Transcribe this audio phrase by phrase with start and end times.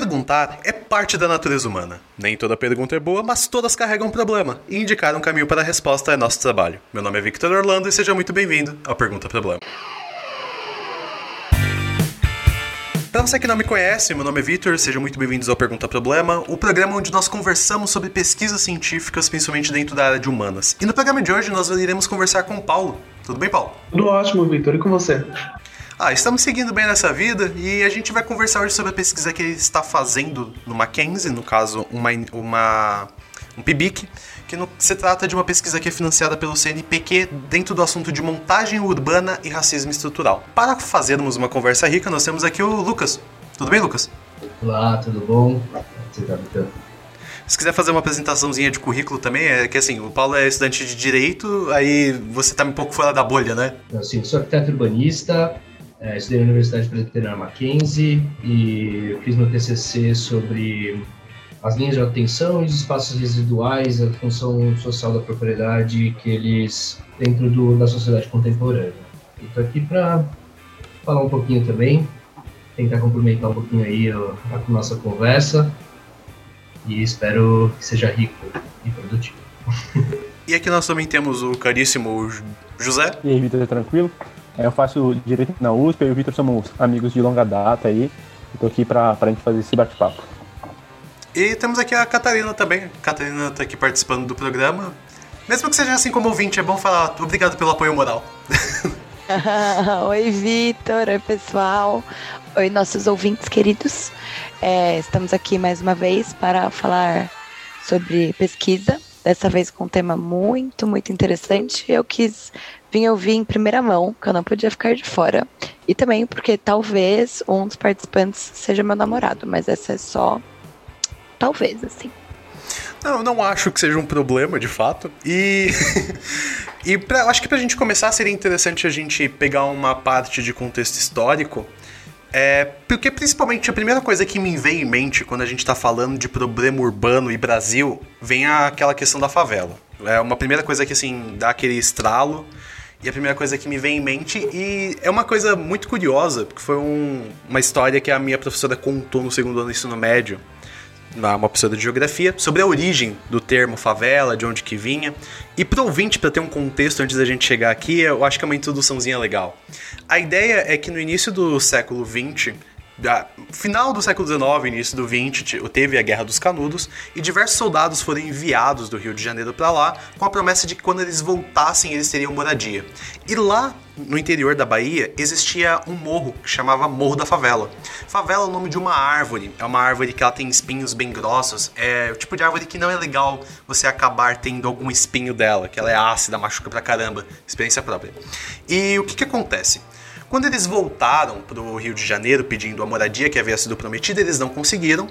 [0.00, 2.00] Perguntar é parte da natureza humana.
[2.16, 4.58] Nem toda pergunta é boa, mas todas carregam um problema.
[4.66, 6.80] E indicar um caminho para a resposta é nosso trabalho.
[6.90, 9.60] Meu nome é Victor Orlando e seja muito bem-vindo ao Pergunta Problema.
[13.12, 15.86] Para você que não me conhece, meu nome é Vitor, sejam muito bem-vindos ao Pergunta
[15.86, 20.78] Problema, o programa onde nós conversamos sobre pesquisas científicas, principalmente dentro da área de humanas.
[20.80, 22.98] E no programa de hoje nós iremos conversar com o Paulo.
[23.22, 23.72] Tudo bem, Paulo?
[23.90, 24.76] Tudo ótimo, Vitor.
[24.76, 25.22] E com você?
[26.02, 29.34] Ah, estamos seguindo bem nessa vida e a gente vai conversar hoje sobre a pesquisa
[29.34, 33.08] que ele está fazendo no Mackenzie, no caso, uma, uma
[33.58, 34.08] um PIBIC,
[34.48, 38.10] que no, se trata de uma pesquisa que é financiada pelo CNPq dentro do assunto
[38.10, 40.42] de montagem urbana e racismo estrutural.
[40.54, 43.20] Para fazermos uma conversa rica, nós temos aqui o Lucas.
[43.58, 44.08] Tudo bem, Lucas?
[44.62, 45.60] Olá, tudo bom?
[46.14, 46.24] Você
[47.46, 50.86] se quiser fazer uma apresentaçãozinha de currículo também, é que assim, o Paulo é estudante
[50.86, 53.74] de Direito, aí você tá um pouco fora da bolha, né?
[54.02, 55.60] Sim, sou arquiteto urbanista,
[56.00, 61.02] é, estudei na Universidade Presbiteriana Mackenzie e fiz meu TCC sobre
[61.62, 67.02] as linhas de atenção e os espaços residuais, a função social da propriedade que eles
[67.18, 68.94] dentro do, da sociedade contemporânea.
[69.42, 70.24] Estou aqui para
[71.04, 72.08] falar um pouquinho também,
[72.76, 75.70] tentar complementar um pouquinho aí a, a nossa conversa
[76.86, 78.46] e espero que seja rico
[78.84, 79.36] e produtivo.
[80.48, 82.28] E aqui nós também temos o caríssimo
[82.76, 83.12] José.
[83.22, 84.10] E aí, Vitor, tranquilo?
[84.58, 87.88] É, eu faço direito na USP, eu e o Vitor somos amigos de longa data
[87.88, 88.10] aí.
[88.52, 90.22] Estou aqui para a gente fazer esse bate-papo.
[91.34, 92.84] E temos aqui a Catarina também.
[92.84, 94.92] A Catarina está aqui participando do programa.
[95.48, 98.24] Mesmo que seja assim como ouvinte, é bom falar obrigado pelo apoio moral.
[100.08, 101.08] Oi, Vitor.
[101.08, 102.02] Oi, pessoal.
[102.56, 104.10] Oi, nossos ouvintes queridos.
[104.60, 107.30] É, estamos aqui mais uma vez para falar
[107.84, 109.00] sobre pesquisa.
[109.24, 111.84] Dessa vez com um tema muito, muito interessante.
[111.90, 112.52] Eu quis
[112.90, 115.46] vim ouvir em primeira mão, que eu não podia ficar de fora.
[115.86, 120.40] E também porque talvez um dos participantes seja meu namorado, mas essa é só
[121.38, 122.10] talvez, assim.
[123.02, 125.10] Não, não acho que seja um problema, de fato.
[125.24, 125.70] E.
[126.84, 130.52] e pra, acho que pra gente começar seria interessante a gente pegar uma parte de
[130.52, 131.66] contexto histórico.
[132.32, 135.74] É, porque principalmente a primeira coisa que me vem em mente quando a gente tá
[135.74, 139.76] falando de problema urbano e Brasil vem aquela questão da favela.
[140.04, 142.46] É uma primeira coisa que assim dá aquele estralo
[143.02, 146.44] e a primeira coisa que me vem em mente, e é uma coisa muito curiosa,
[146.44, 149.96] porque foi um, uma história que a minha professora contou no segundo ano do ensino
[149.96, 150.38] médio,
[151.16, 155.14] uma professora de geografia, sobre a origem do termo favela, de onde que vinha.
[155.56, 158.44] E para ouvinte, para ter um contexto antes da gente chegar aqui, eu acho que
[158.44, 159.56] é uma introduçãozinha legal.
[160.08, 162.54] A ideia é que no início do século XX,
[163.52, 168.00] final do século XIX, início do XX, teve a Guerra dos Canudos e diversos soldados
[168.00, 171.20] foram enviados do Rio de Janeiro para lá com a promessa de que quando eles
[171.20, 172.84] voltassem eles teriam moradia.
[173.26, 177.70] E lá no interior da Bahia existia um morro que chamava Morro da Favela.
[178.08, 181.12] Favela é o nome de uma árvore, é uma árvore que ela tem espinhos bem
[181.12, 185.34] grossos, é o tipo de árvore que não é legal você acabar tendo algum espinho
[185.34, 188.12] dela, que ela é ácida, machuca pra caramba, experiência própria.
[188.68, 189.80] E o que que acontece?
[190.30, 194.20] Quando eles voltaram para o Rio de Janeiro pedindo a moradia que havia sido prometida,
[194.20, 195.08] eles não conseguiram.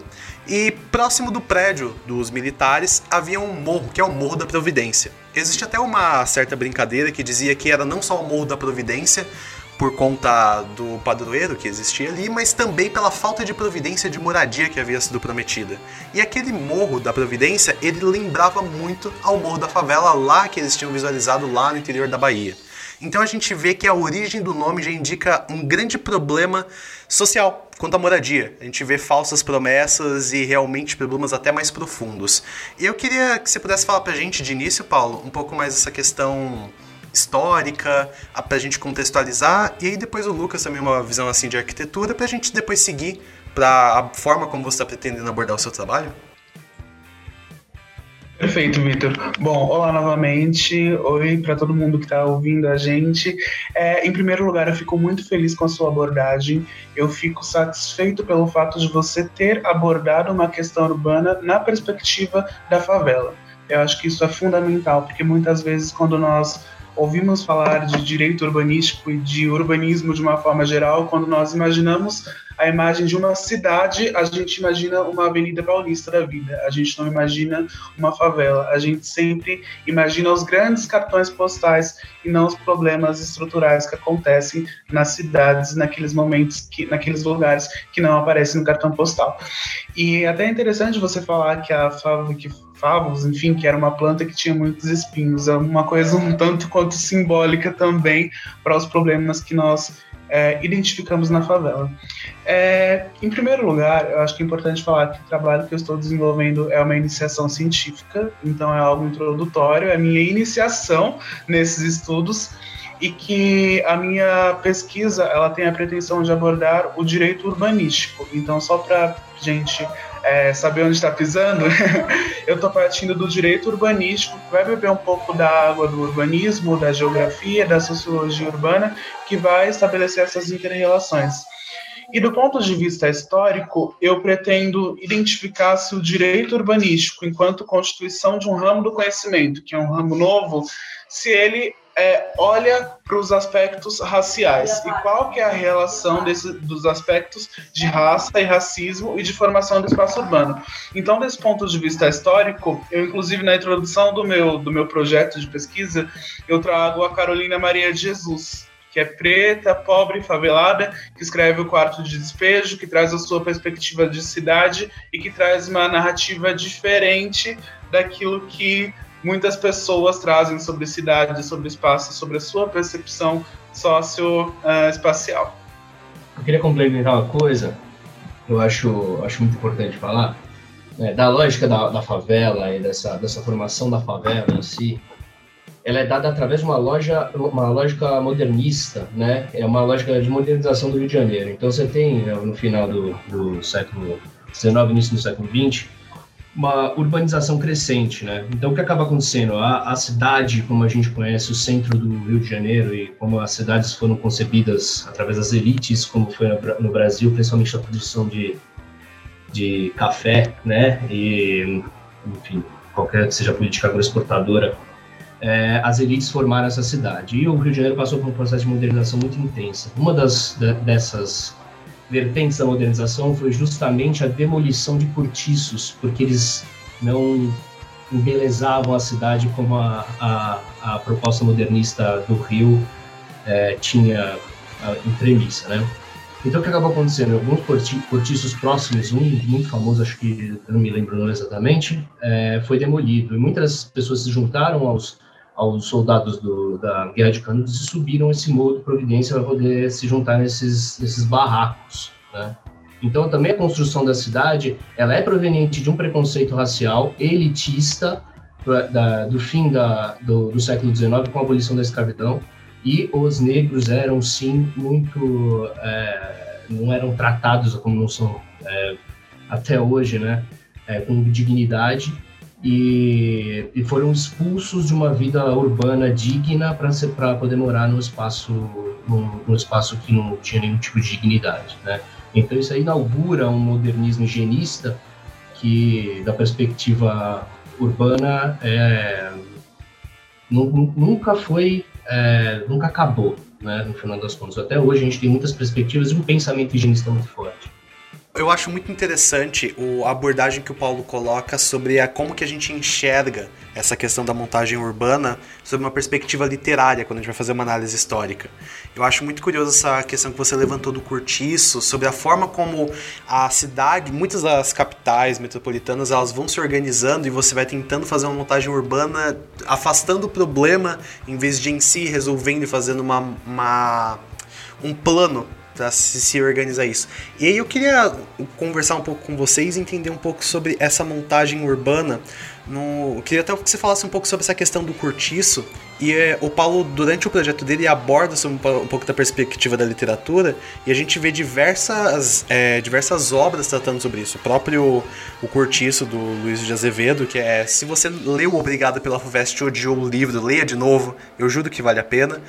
[0.48, 5.12] E próximo do prédio dos militares havia um morro, que é o Morro da Providência.
[5.36, 9.28] Existe até uma certa brincadeira que dizia que era não só o Morro da Providência,
[9.78, 14.70] por conta do padroeiro que existia ali, mas também pela falta de providência de moradia
[14.70, 15.78] que havia sido prometida.
[16.14, 20.78] E aquele morro da Providência, ele lembrava muito ao morro da favela lá que eles
[20.78, 22.56] tinham visualizado lá no interior da Bahia.
[23.02, 26.68] Então a gente vê que a origem do nome já indica um grande problema
[27.08, 28.58] social quanto à moradia.
[28.60, 32.44] A gente vê falsas promessas e realmente problemas até mais profundos.
[32.78, 35.90] Eu queria que você pudesse falar pra gente de início, Paulo, um pouco mais essa
[35.90, 36.70] questão
[37.14, 38.12] histórica,
[38.48, 42.28] pra gente contextualizar, e aí depois o Lucas também uma visão assim de arquitetura, pra
[42.28, 43.20] gente depois seguir
[43.56, 46.14] para a forma como você está pretendendo abordar o seu trabalho.
[48.40, 49.12] Perfeito, Vitor.
[49.38, 50.94] Bom, olá novamente.
[50.94, 53.36] Oi para todo mundo que está ouvindo a gente.
[53.76, 56.66] É, em primeiro lugar, eu fico muito feliz com a sua abordagem.
[56.96, 62.80] Eu fico satisfeito pelo fato de você ter abordado uma questão urbana na perspectiva da
[62.80, 63.36] favela.
[63.68, 66.66] Eu acho que isso é fundamental, porque muitas vezes, quando nós
[66.96, 72.26] ouvimos falar de direito urbanístico e de urbanismo de uma forma geral, quando nós imaginamos
[72.60, 77.00] a imagem de uma cidade, a gente imagina uma avenida paulista da vida, a gente
[77.00, 77.66] não imagina
[77.98, 81.96] uma favela, a gente sempre imagina os grandes cartões postais
[82.26, 88.02] e não os problemas estruturais que acontecem nas cidades, naqueles momentos, que, naqueles lugares que
[88.02, 89.40] não aparecem no cartão postal.
[89.96, 93.92] E até é interessante você falar que a favela, que favos, enfim, que era uma
[93.92, 98.32] planta que tinha muitos espinhos, é uma coisa um tanto quanto simbólica também
[98.64, 101.92] para os problemas que nós é, identificamos na favela.
[102.46, 105.78] É, em primeiro lugar, eu acho que é importante falar que o trabalho que eu
[105.78, 111.84] estou desenvolvendo é uma iniciação científica, então é algo introdutório, é a minha iniciação nesses
[111.84, 112.52] estudos
[113.02, 118.28] e que a minha pesquisa ela tem a pretensão de abordar o direito urbanístico.
[118.34, 119.88] Então, só para gente
[120.24, 121.66] é, saber onde está pisando,
[122.48, 126.78] eu estou partindo do direito urbanístico, que vai beber um pouco da água do urbanismo,
[126.78, 128.96] da geografia, da sociologia urbana,
[129.28, 131.44] que vai estabelecer essas interrelações.
[132.12, 138.40] E do ponto de vista histórico, eu pretendo identificar se o direito urbanístico, enquanto constituição
[138.40, 140.64] de um ramo do conhecimento, que é um ramo novo,
[141.08, 146.54] se ele é, olha para os aspectos raciais e qual que é a relação desse,
[146.54, 150.62] dos aspectos de raça e racismo e de formação do espaço urbano.
[150.96, 155.40] Então, desse ponto de vista histórico, eu inclusive na introdução do meu, do meu projeto
[155.40, 156.10] de pesquisa,
[156.48, 161.66] eu trago a Carolina Maria de Jesus, que é preta, pobre, favelada, que escreve o
[161.66, 166.54] Quarto de Despejo, que traz a sua perspectiva de cidade e que traz uma narrativa
[166.54, 167.58] diferente
[167.92, 168.94] daquilo que
[169.24, 173.44] muitas pessoas trazem sobre cidade, sobre espaço, sobre a sua percepção
[173.74, 175.56] socioespacial.
[176.38, 177.78] Eu queria complementar uma coisa,
[178.48, 180.38] eu acho, acho muito importante falar,
[180.98, 185.02] né, da lógica da, da favela e dessa, dessa formação da favela em si,
[185.84, 189.48] ela é dada através de uma, loja, uma lógica modernista, né?
[189.54, 191.50] É uma lógica de modernização do Rio de Janeiro.
[191.50, 194.20] Então você tem, né, no final do, do século
[194.54, 195.88] XIX, início do século XX,
[196.56, 198.46] uma urbanização crescente, né?
[198.54, 199.56] Então, o que acaba acontecendo?
[199.58, 203.40] A, a, cidade, como a gente conhece, o centro do Rio de Janeiro e como
[203.40, 206.48] as cidades foram concebidas através das elites, como foi
[206.80, 208.56] no Brasil, principalmente a produção de,
[209.52, 211.00] de café, né?
[211.10, 211.84] E,
[212.28, 212.64] enfim,
[212.94, 214.76] qualquer que seja a política agroexportadora,
[215.42, 217.38] é, as elites formaram essa cidade.
[217.38, 219.92] E o Rio de Janeiro passou por um processo de modernização muito intensa.
[219.96, 221.56] Uma das dessas
[222.10, 226.66] vertentes da modernização foi justamente a demolição de cortiços, porque eles
[227.02, 227.54] não
[228.12, 232.82] embelezavam a cidade como a, a, a proposta modernista do Rio
[233.46, 234.38] é, tinha
[235.06, 235.88] em premissa, né?
[236.46, 237.34] Então, o que acabou acontecendo?
[237.34, 237.60] Alguns
[238.10, 242.80] cortiços próximos, um muito famoso, acho que eu não me lembro não exatamente, é, foi
[242.80, 243.36] demolido.
[243.36, 245.18] E muitas pessoas se juntaram aos,
[245.60, 249.92] aos soldados do, da Guerra de Canudos e subiram esse morro de Providência para poder
[249.92, 252.14] se juntar nesses, nesses barracos.
[252.34, 252.56] Né?
[253.04, 258.24] Então, também a construção da cidade ela é proveniente de um preconceito racial elitista
[258.92, 262.40] da, do fim da, do, do século XIX com a abolição da escravidão
[262.86, 268.96] e os negros eram sim muito é, não eram tratados como não são é,
[269.50, 270.46] até hoje, né,
[270.88, 272.14] é, com dignidade
[272.64, 276.78] e, e, foram expulsos de uma vida urbana digna
[277.16, 278.52] para poder morar num espaço
[279.08, 282.02] num, num, espaço que não tinha nenhum tipo de dignidade, né?
[282.36, 285.00] Então isso aí inaugura um modernismo higienista
[285.56, 287.48] que, da perspectiva
[287.80, 289.32] urbana, é,
[290.52, 293.86] nunca foi, é, nunca acabou, né?
[293.86, 297.10] No final das contas, até hoje a gente tem muitas perspectivas de um pensamento higienista
[297.10, 297.79] muito forte
[298.40, 302.42] eu acho muito interessante o, a abordagem que o Paulo coloca sobre a, como que
[302.42, 307.28] a gente enxerga essa questão da montagem urbana sob uma perspectiva literária, quando a gente
[307.28, 308.50] vai fazer uma análise histórica.
[308.96, 312.90] Eu acho muito curioso essa questão que você levantou do Curtiço, sobre a forma como
[313.28, 318.26] a cidade, muitas das capitais metropolitanas, elas vão se organizando e você vai tentando fazer
[318.26, 323.36] uma montagem urbana afastando o problema, em vez de em si resolvendo e fazendo uma,
[323.46, 324.20] uma
[324.82, 325.46] um plano
[325.80, 327.08] para se, organizar isso.
[327.40, 328.14] E aí eu queria
[328.58, 332.20] conversar um pouco com vocês e entender um pouco sobre essa montagem urbana.
[332.68, 335.66] No, eu queria até que você falasse um pouco sobre essa questão do cortiço.
[336.00, 339.84] E é, o Paulo, durante o projeto dele, aborda um, um, pouco da perspectiva da
[339.84, 340.56] literatura.
[340.86, 344.38] E a gente vê diversas, é, diversas obras tratando sobre isso.
[344.38, 345.04] O próprio
[345.42, 347.66] O Cortiço, do Luiz de Azevedo, que é...
[347.66, 351.16] Se você leu Obrigado pela FUVEST odiou o livro, leia de novo.
[351.38, 352.42] Eu juro que vale a pena.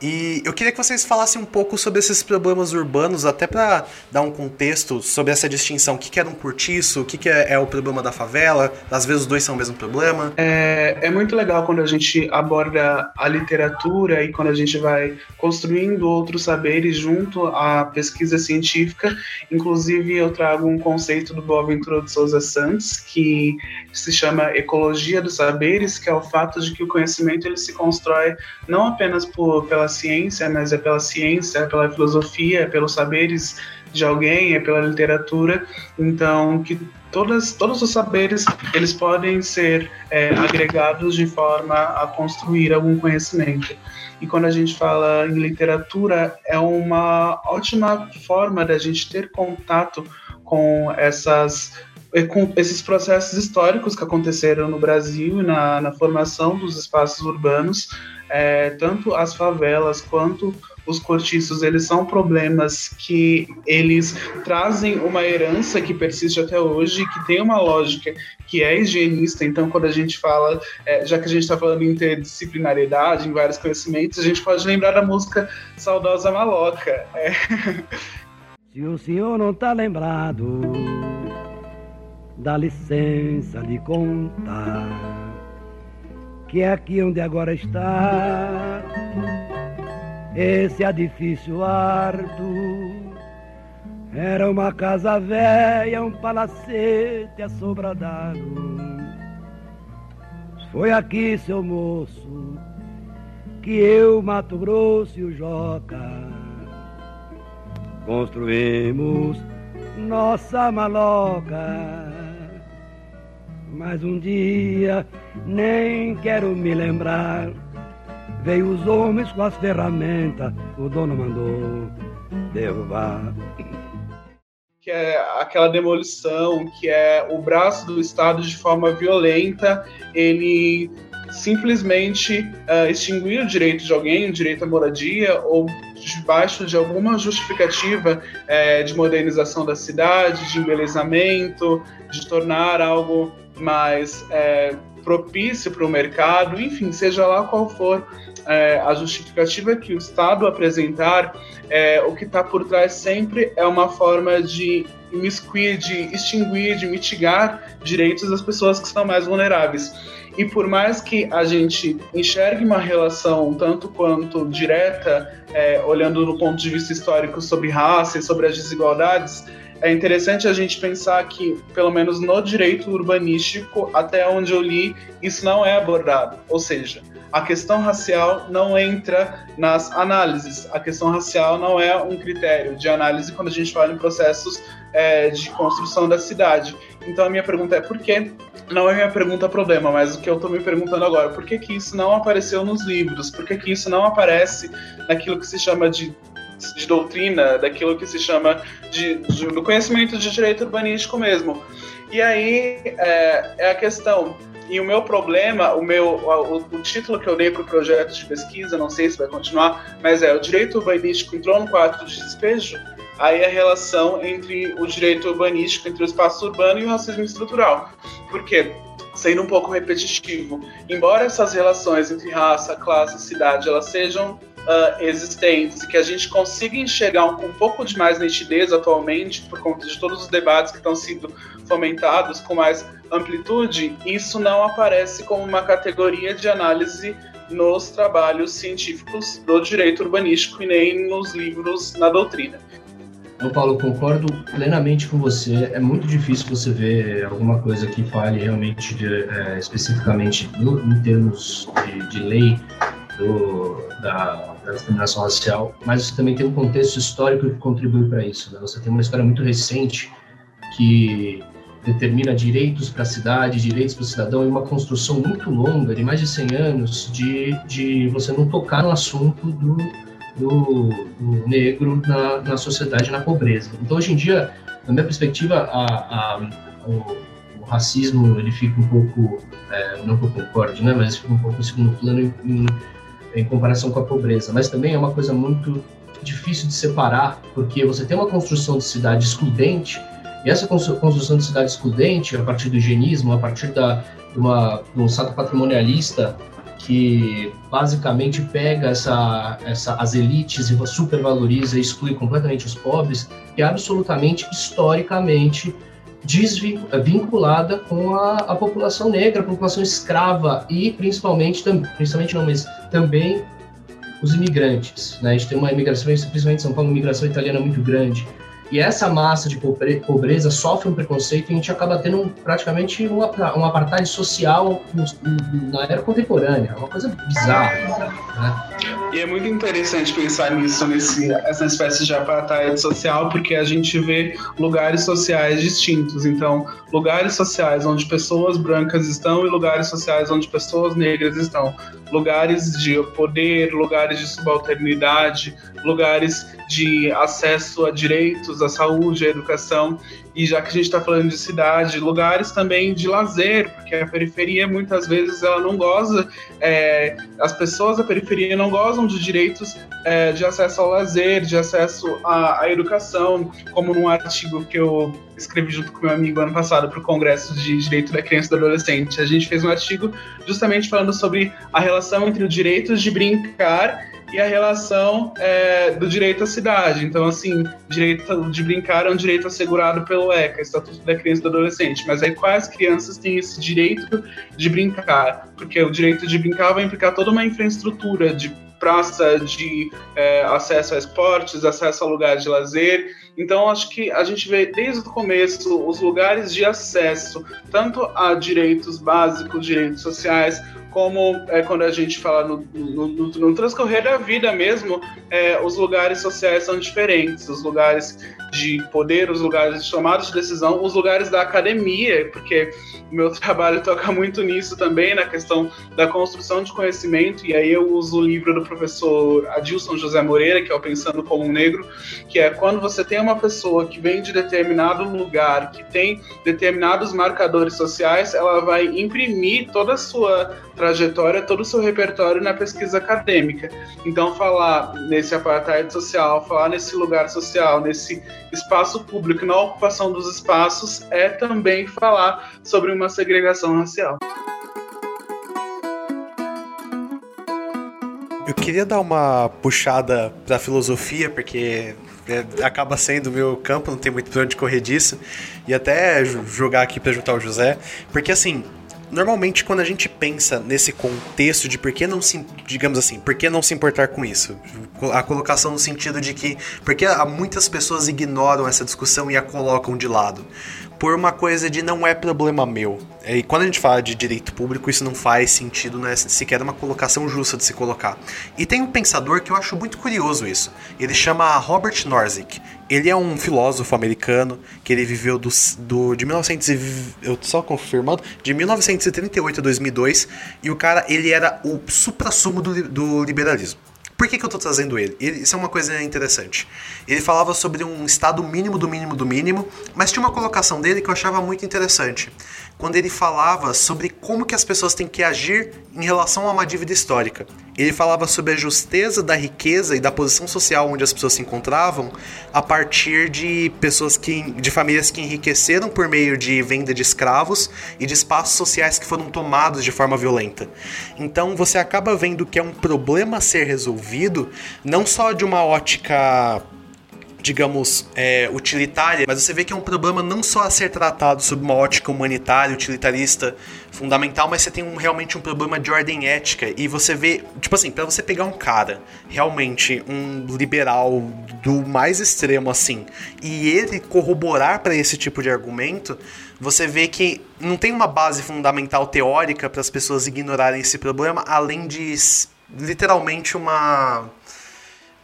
[0.00, 4.22] E eu queria que vocês falassem um pouco sobre esses problemas urbanos, até para dar
[4.22, 5.96] um contexto sobre essa distinção.
[5.96, 8.72] O que, que era um cortiço, o que, que é, é, o problema da favela,
[8.90, 10.32] às vezes os dois são o mesmo problema.
[10.36, 15.16] É, é muito legal quando a gente aborda a literatura e quando a gente vai
[15.36, 19.16] construindo outros saberes junto à pesquisa científica.
[19.50, 23.56] Inclusive, eu trago um conceito do Boaventura de Souza Santos, que
[23.92, 27.72] se chama ecologia dos saberes, que é o fato de que o conhecimento ele se
[27.72, 28.36] constrói
[28.66, 33.56] não apenas por, ciência, mas é pela ciência, é pela filosofia, é pelos saberes
[33.92, 35.64] de alguém, é pela literatura.
[35.98, 36.78] Então, que
[37.10, 43.74] todas, todos os saberes eles podem ser é, agregados de forma a construir algum conhecimento.
[44.20, 50.04] E quando a gente fala em literatura, é uma ótima forma da gente ter contato
[50.44, 51.72] com essas
[52.30, 57.90] com esses processos históricos que aconteceram no Brasil e na, na formação dos espaços urbanos,
[58.30, 60.54] é, tanto as favelas quanto
[60.88, 67.26] os cortiços, eles são problemas que eles trazem uma herança que persiste até hoje, que
[67.26, 68.14] tem uma lógica
[68.46, 69.44] que é higienista.
[69.44, 73.32] Então, quando a gente fala, é, já que a gente está falando em interdisciplinariedade, em
[73.32, 77.06] vários conhecimentos, a gente pode lembrar da música Saudosa Maloca.
[77.14, 77.32] É.
[78.72, 80.62] Se o senhor não está lembrado,
[82.38, 85.17] dá licença de contar
[86.48, 88.82] que é aqui onde agora está
[90.34, 93.08] esse edifício árduo
[94.14, 98.38] era uma casa velha, um palacete assobradado.
[100.72, 102.58] Foi aqui, seu moço,
[103.62, 106.38] que eu, Mato Grosso e o Joca
[108.08, 109.36] construímos
[109.98, 112.07] nossa maloca.
[113.72, 115.06] Mas um dia,
[115.46, 117.52] nem quero me lembrar
[118.42, 121.90] Veio os homens com as ferramentas, o dono mandou
[122.52, 123.34] derrubar.
[124.80, 129.84] Que é aquela demolição, que é o braço do Estado de forma violenta,
[130.14, 130.90] ele
[131.30, 137.18] simplesmente uh, extinguir o direito de alguém, o direito à moradia, ou debaixo de alguma
[137.18, 143.30] justificativa é, de modernização da cidade, de embelezamento, de tornar algo
[143.60, 144.74] mais é,
[145.04, 148.06] propício para o mercado, enfim, seja lá qual for
[148.46, 151.34] é, a justificativa que o Estado apresentar,
[151.70, 156.86] é, o que está por trás sempre é uma forma de imiscuir, de extinguir, de
[156.86, 159.94] mitigar direitos das pessoas que estão mais vulneráveis.
[160.36, 166.38] E por mais que a gente enxergue uma relação tanto quanto direta, é, olhando no
[166.38, 169.44] ponto de vista histórico sobre raça e sobre as desigualdades,
[169.80, 174.94] é interessante a gente pensar que, pelo menos no direito urbanístico, até onde eu li,
[175.22, 176.36] isso não é abordado.
[176.48, 180.68] Ou seja, a questão racial não entra nas análises.
[180.72, 184.60] A questão racial não é um critério de análise quando a gente fala em processos
[184.92, 186.74] é, de construção da cidade.
[187.06, 188.32] Então a minha pergunta é por que?
[188.70, 191.58] Não é minha pergunta problema, mas o que eu estou me perguntando agora, por que,
[191.58, 193.30] que isso não apareceu nos livros?
[193.30, 194.70] Por que, que isso não aparece
[195.08, 196.14] naquilo que se chama de
[196.76, 201.62] de doutrina, daquilo que se chama de, de, do conhecimento de direito urbanístico mesmo.
[202.10, 204.36] E aí é, é a questão,
[204.68, 208.12] e o meu problema, o meu o, o título que eu dei para o projeto
[208.12, 212.04] de pesquisa, não sei se vai continuar, mas é o direito urbanístico entrou no quadro
[212.06, 212.78] de despejo.
[213.18, 217.90] Aí a relação entre o direito urbanístico, entre o espaço urbano e o racismo estrutural.
[218.30, 218.72] Por quê?
[219.14, 225.82] Sendo um pouco repetitivo, embora essas relações entre raça, classe, cidade, elas sejam uh, existentes
[225.82, 229.86] e que a gente consiga enxergar um, um pouco de mais nitidez atualmente, por conta
[229.86, 231.32] de todos os debates que estão sendo
[231.66, 237.16] fomentados com mais amplitude, isso não aparece como uma categoria de análise
[237.50, 242.58] nos trabalhos científicos do direito urbanístico e nem nos livros na doutrina.
[243.40, 245.70] Eu, Paulo, concordo plenamente com você.
[245.72, 251.00] É muito difícil você ver alguma coisa que fale realmente de, é, especificamente no, em
[251.02, 252.58] termos de, de lei
[253.18, 258.24] do, da, da, discriminação racial, mas você também tem um contexto histórico que contribui para
[258.24, 258.54] isso.
[258.54, 258.60] Né?
[258.60, 260.10] Você tem uma história muito recente
[260.76, 261.42] que
[261.84, 266.04] determina direitos para a cidade, direitos para o cidadão, e uma construção muito longa, de
[266.04, 269.76] mais de 100 anos, de, de você não tocar no assunto do,
[270.36, 273.70] do, do negro na, na sociedade, na pobreza.
[273.82, 274.52] Então, hoje em dia,
[274.86, 276.50] na minha perspectiva, a, a,
[276.86, 277.28] o,
[277.68, 281.60] racismo ele fica um pouco, é, não que eu concorde, né, mas fica um pouco
[281.60, 282.66] em segundo plano em,
[283.38, 284.52] em comparação com a pobreza.
[284.52, 285.82] Mas também é uma coisa muito
[286.22, 290.00] difícil de separar, porque você tem uma construção de cidade excludente,
[290.44, 294.82] e essa construção de cidade excludente, a partir do higienismo, a partir da, de, uma,
[294.94, 296.36] de um Estado patrimonialista
[296.78, 303.62] que basicamente pega essa, essa, as elites e supervaloriza e exclui completamente os pobres, que
[303.62, 305.74] é absolutamente, historicamente,
[306.24, 311.62] desvinculada com a, a, população negra, a população escrava e principalmente,
[311.96, 313.42] principalmente não, mas também
[314.22, 315.18] os imigrantes.
[315.22, 315.30] Né?
[315.30, 318.26] A gente tem uma imigração, principalmente em São Paulo, uma imigração italiana muito grande.
[318.70, 322.28] E essa massa de pobre, pobreza sofre um preconceito e a gente acaba tendo um,
[322.28, 324.82] praticamente um, um apartheid social
[325.72, 326.74] na era contemporânea.
[326.74, 327.72] É uma coisa bizarra.
[328.38, 328.68] Né?
[329.12, 333.98] E é muito interessante pensar nisso, nesse, essa espécie de apartheid social, porque a gente
[333.98, 336.26] vê lugares sociais distintos.
[336.26, 341.74] Então, lugares sociais onde pessoas brancas estão e lugares sociais onde pessoas negras estão.
[342.12, 349.98] Lugares de poder, lugares de subalternidade, lugares de acesso a direitos, à saúde, à educação.
[350.34, 354.06] E já que a gente está falando de cidade, lugares também de lazer, porque a
[354.06, 356.28] periferia muitas vezes ela não goza,
[356.60, 361.56] é, as pessoas da periferia não gozam de direitos é, de acesso ao lazer, de
[361.56, 366.52] acesso à, à, educação, como num artigo que eu escrevi junto com meu amigo ano
[366.52, 369.20] passado para o Congresso de Direito da Criança e do Adolescente.
[369.20, 370.12] A gente fez um artigo
[370.46, 376.08] justamente falando sobre a relação entre os direitos de brincar e a relação é, do
[376.08, 377.04] direito à cidade.
[377.04, 381.42] Então, assim, direito de brincar é um direito assegurado pelo ECA, Estatuto da Criança e
[381.42, 382.04] do Adolescente.
[382.06, 384.22] Mas aí quais crianças têm esse direito
[384.56, 385.48] de brincar?
[385.56, 390.94] Porque o direito de brincar vai implicar toda uma infraestrutura de praça, de é, acesso
[390.94, 393.16] a esportes, acesso a lugares de lazer.
[393.36, 398.34] Então, acho que a gente vê desde o começo os lugares de acesso, tanto a
[398.34, 400.60] direitos básicos, direitos sociais,
[400.98, 405.00] como é, quando a gente fala no, no, no, no transcorrer da vida mesmo,
[405.30, 408.18] é, os lugares sociais são diferentes, os lugares
[408.50, 412.72] de poder, os lugares de tomada de decisão, os lugares da academia, porque
[413.12, 417.94] meu trabalho toca muito nisso também, na questão da construção de conhecimento, e aí eu
[417.94, 421.86] uso o livro do professor Adilson José Moreira, que é o Pensando como um Negro,
[422.28, 427.12] que é quando você tem uma pessoa que vem de determinado lugar, que tem determinados
[427.12, 430.87] marcadores sociais, ela vai imprimir toda a sua trajetória,
[431.46, 433.70] todo o seu repertório na pesquisa acadêmica.
[434.04, 440.34] Então, falar nesse apartheid social, falar nesse lugar social, nesse espaço público, na ocupação dos
[440.34, 444.18] espaços, é também falar sobre uma segregação racial.
[448.46, 451.94] Eu queria dar uma puxada para filosofia, porque
[452.26, 455.18] é, acaba sendo o meu campo, não tem muito pra onde correr disso,
[455.66, 457.78] e até jogar aqui para juntar o José,
[458.12, 458.64] porque assim,
[459.10, 463.34] Normalmente, quando a gente pensa nesse contexto de por que não se, digamos assim, por
[463.34, 464.58] que não se importar com isso?
[465.12, 469.96] A colocação no sentido de que porque muitas pessoas ignoram essa discussão e a colocam
[469.96, 470.44] de lado
[470.98, 472.98] por uma coisa de não é problema meu.
[473.24, 476.60] E quando a gente fala de direito público, isso não faz sentido, não é sequer
[476.60, 478.18] uma colocação justa de se colocar.
[478.56, 480.72] E tem um pensador que eu acho muito curioso isso.
[480.98, 482.60] Ele chama Robert Nozick.
[482.88, 486.68] Ele é um filósofo americano que ele viveu do, do de 1900
[487.22, 490.28] eu só confirmando, de 1938 a 2002,
[490.62, 493.78] e o cara ele era o supra-sumo do, do liberalismo.
[494.18, 495.16] Por que, que eu estou trazendo ele?
[495.20, 495.42] ele?
[495.42, 496.66] Isso é uma coisa interessante.
[497.06, 501.00] Ele falava sobre um estado mínimo do mínimo do mínimo, mas tinha uma colocação dele
[501.00, 502.28] que eu achava muito interessante.
[502.78, 506.64] Quando ele falava sobre como que as pessoas têm que agir em relação a uma
[506.64, 507.44] dívida histórica.
[507.76, 511.42] Ele falava sobre a justeza da riqueza e da posição social onde as pessoas se
[511.42, 512.12] encontravam
[512.52, 517.68] a partir de pessoas que de famílias que enriqueceram por meio de venda de escravos
[517.98, 520.68] e de espaços sociais que foram tomados de forma violenta.
[521.16, 524.50] Então você acaba vendo que é um problema a ser resolvido
[524.84, 526.62] não só de uma ótica
[527.48, 531.42] digamos, é, utilitária, mas você vê que é um problema não só a ser tratado
[531.42, 533.56] sob uma ótica humanitária, utilitarista,
[533.90, 536.70] fundamental, mas você tem um, realmente um problema de ordem ética.
[536.76, 541.22] E você vê, tipo assim, para você pegar um cara, realmente um liberal
[541.62, 543.06] do mais extremo assim,
[543.42, 546.18] e ele corroborar para esse tipo de argumento,
[546.60, 551.42] você vê que não tem uma base fundamental teórica para as pessoas ignorarem esse problema,
[551.46, 552.14] além de
[552.78, 554.28] literalmente uma